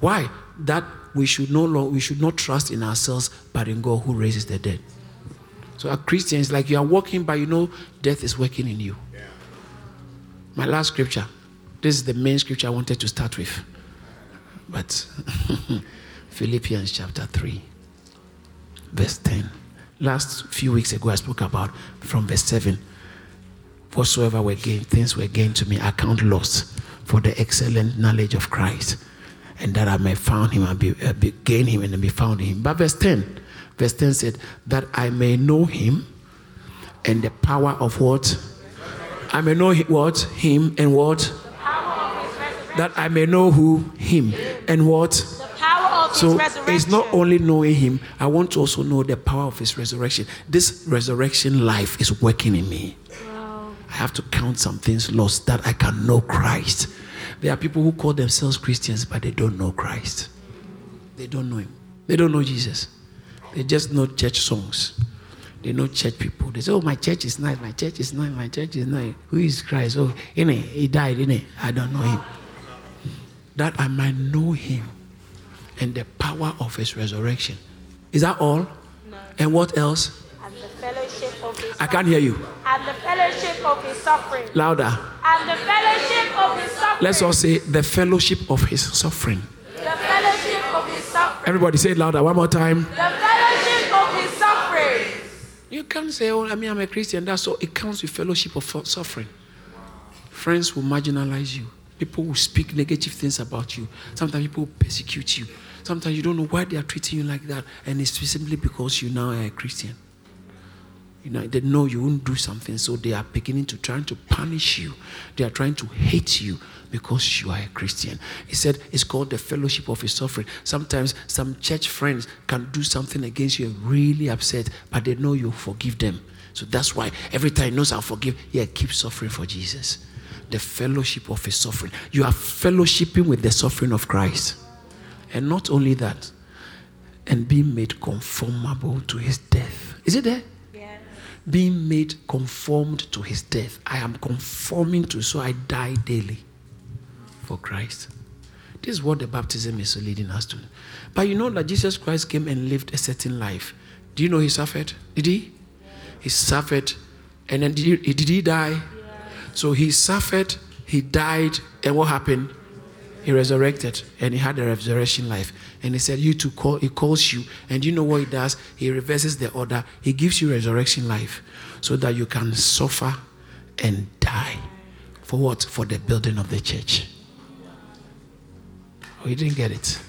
[0.00, 0.30] Why?
[0.60, 4.14] That we should no longer, we should not trust in ourselves, but in God who
[4.14, 4.80] raises the dead.
[5.76, 7.70] So, as Christians, like you are walking, but you know
[8.02, 8.96] death is working in you.
[9.12, 9.20] Yeah.
[10.54, 11.26] My last scripture.
[11.80, 13.64] This is the main scripture I wanted to start with.
[14.68, 15.06] But
[16.30, 17.62] Philippians chapter 3,
[18.92, 19.48] verse 10.
[20.00, 22.78] Last few weeks ago, I spoke about from verse 7
[23.94, 26.74] whatsoever were gained, things were gained to me, I count loss
[27.04, 28.96] for the excellent knowledge of Christ,
[29.60, 32.40] and that I may found him and be, uh, be, gain him and be found
[32.40, 32.62] in him.
[32.62, 33.40] But verse 10,
[33.76, 36.06] verse 10 said, that I may know him
[37.04, 38.38] and the power of what?
[39.32, 40.20] I may know what?
[40.36, 41.32] Him and what?
[42.76, 43.90] That I may know who?
[43.98, 44.32] Him
[44.68, 45.10] and what?
[45.10, 49.16] The power of So it's not only knowing him, I want to also know the
[49.16, 50.26] power of his resurrection.
[50.48, 52.96] This resurrection life is working in me.
[53.98, 56.86] Have to count some things lost that I can know Christ.
[57.40, 60.28] There are people who call themselves Christians, but they don't know Christ.
[61.16, 61.74] They don't know him.
[62.06, 62.86] They don't know Jesus.
[63.56, 65.00] They just know church songs.
[65.64, 66.52] They know church people.
[66.52, 69.14] They say, Oh, my church is nice, my church is nice, my church is nice.
[69.30, 69.96] Who is Christ?
[69.96, 71.42] Oh, innit, he died, innit?
[71.60, 72.20] I don't know him.
[73.56, 74.88] That I might know him
[75.80, 77.56] and the power of his resurrection.
[78.12, 78.60] Is that all?
[79.10, 79.18] No.
[79.40, 80.22] And what else?
[80.44, 81.37] And the fellowship
[81.80, 82.34] I can't hear you.
[82.66, 84.48] And the fellowship of his suffering.
[84.54, 84.98] Louder.
[85.24, 87.04] And the fellowship of his suffering.
[87.04, 89.42] Let's all say the fellowship of his suffering.
[89.74, 91.48] The fellowship of his suffering.
[91.48, 92.82] Everybody say it louder one more time.
[92.82, 95.06] The fellowship of his suffering.
[95.70, 97.24] You can't say, oh, I mean, I'm a Christian.
[97.24, 97.56] That's all.
[97.60, 99.28] It comes with fellowship of suffering.
[100.30, 101.66] Friends will marginalize you.
[101.98, 103.88] People will speak negative things about you.
[104.14, 105.46] Sometimes people will persecute you.
[105.82, 107.64] Sometimes you don't know why they are treating you like that.
[107.86, 109.96] And it's simply because you now are a Christian.
[111.28, 114.16] You know, they know you won't do something, so they are beginning to trying to
[114.16, 114.94] punish you.
[115.36, 116.56] They are trying to hate you
[116.90, 118.18] because you are a Christian.
[118.46, 120.46] He said it's called the fellowship of his suffering.
[120.64, 125.34] Sometimes some church friends can do something against you, and really upset, but they know
[125.34, 126.24] you forgive them.
[126.54, 129.98] So that's why every time he knows I'll forgive, yeah, keep suffering for Jesus.
[130.48, 131.92] The fellowship of his suffering.
[132.10, 134.56] You are fellowshipping with the suffering of Christ.
[135.34, 136.30] And not only that,
[137.26, 140.00] and being made conformable to his death.
[140.06, 140.42] Is it there?
[141.48, 143.78] Being made conformed to his death.
[143.86, 146.38] I am conforming to, so I die daily
[147.44, 148.08] for Christ.
[148.82, 150.58] This is what the baptism is leading us to.
[151.14, 153.74] But you know that Jesus Christ came and lived a certain life.
[154.14, 154.92] Do you know he suffered?
[155.14, 155.52] Did he?
[156.20, 156.92] He suffered,
[157.48, 158.80] and then did he, did he die?
[159.54, 162.50] So he suffered, he died, and what happened?
[163.28, 165.52] He resurrected and he had a resurrection life.
[165.82, 167.42] And he said, You to call, he calls you.
[167.68, 168.56] And you know what he does?
[168.74, 169.84] He reverses the order.
[170.00, 171.42] He gives you resurrection life
[171.82, 173.14] so that you can suffer
[173.84, 174.56] and die.
[175.24, 175.62] For what?
[175.64, 177.06] For the building of the church.
[179.22, 180.00] Oh, you didn't get it.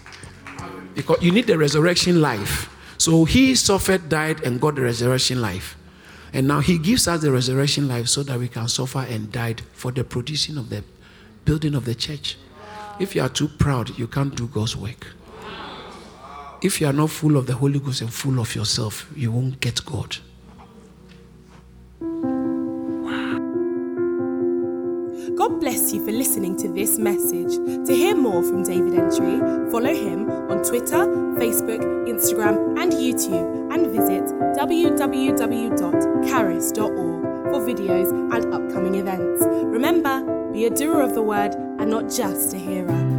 [0.96, 2.74] Because you need the resurrection life.
[2.98, 5.76] So he suffered, died, and got the resurrection life.
[6.32, 9.56] And now he gives us the resurrection life so that we can suffer and die
[9.74, 10.86] for the producing of the
[11.44, 12.38] building of the church.
[13.00, 15.08] If you are too proud, you can't do God's work.
[16.62, 19.62] If you are not full of the Holy Ghost and full of yourself, you won't
[19.62, 20.18] get God.
[25.38, 27.56] God bless you for listening to this message.
[27.88, 29.40] To hear more from David Entry,
[29.72, 31.08] follow him on Twitter,
[31.40, 31.80] Facebook,
[32.10, 34.26] Instagram, and YouTube, and visit
[34.58, 35.30] www.caris.org
[37.54, 39.46] for videos and upcoming events.
[39.46, 40.29] Remember,
[40.60, 43.19] be a doer of the word and not just a hearer.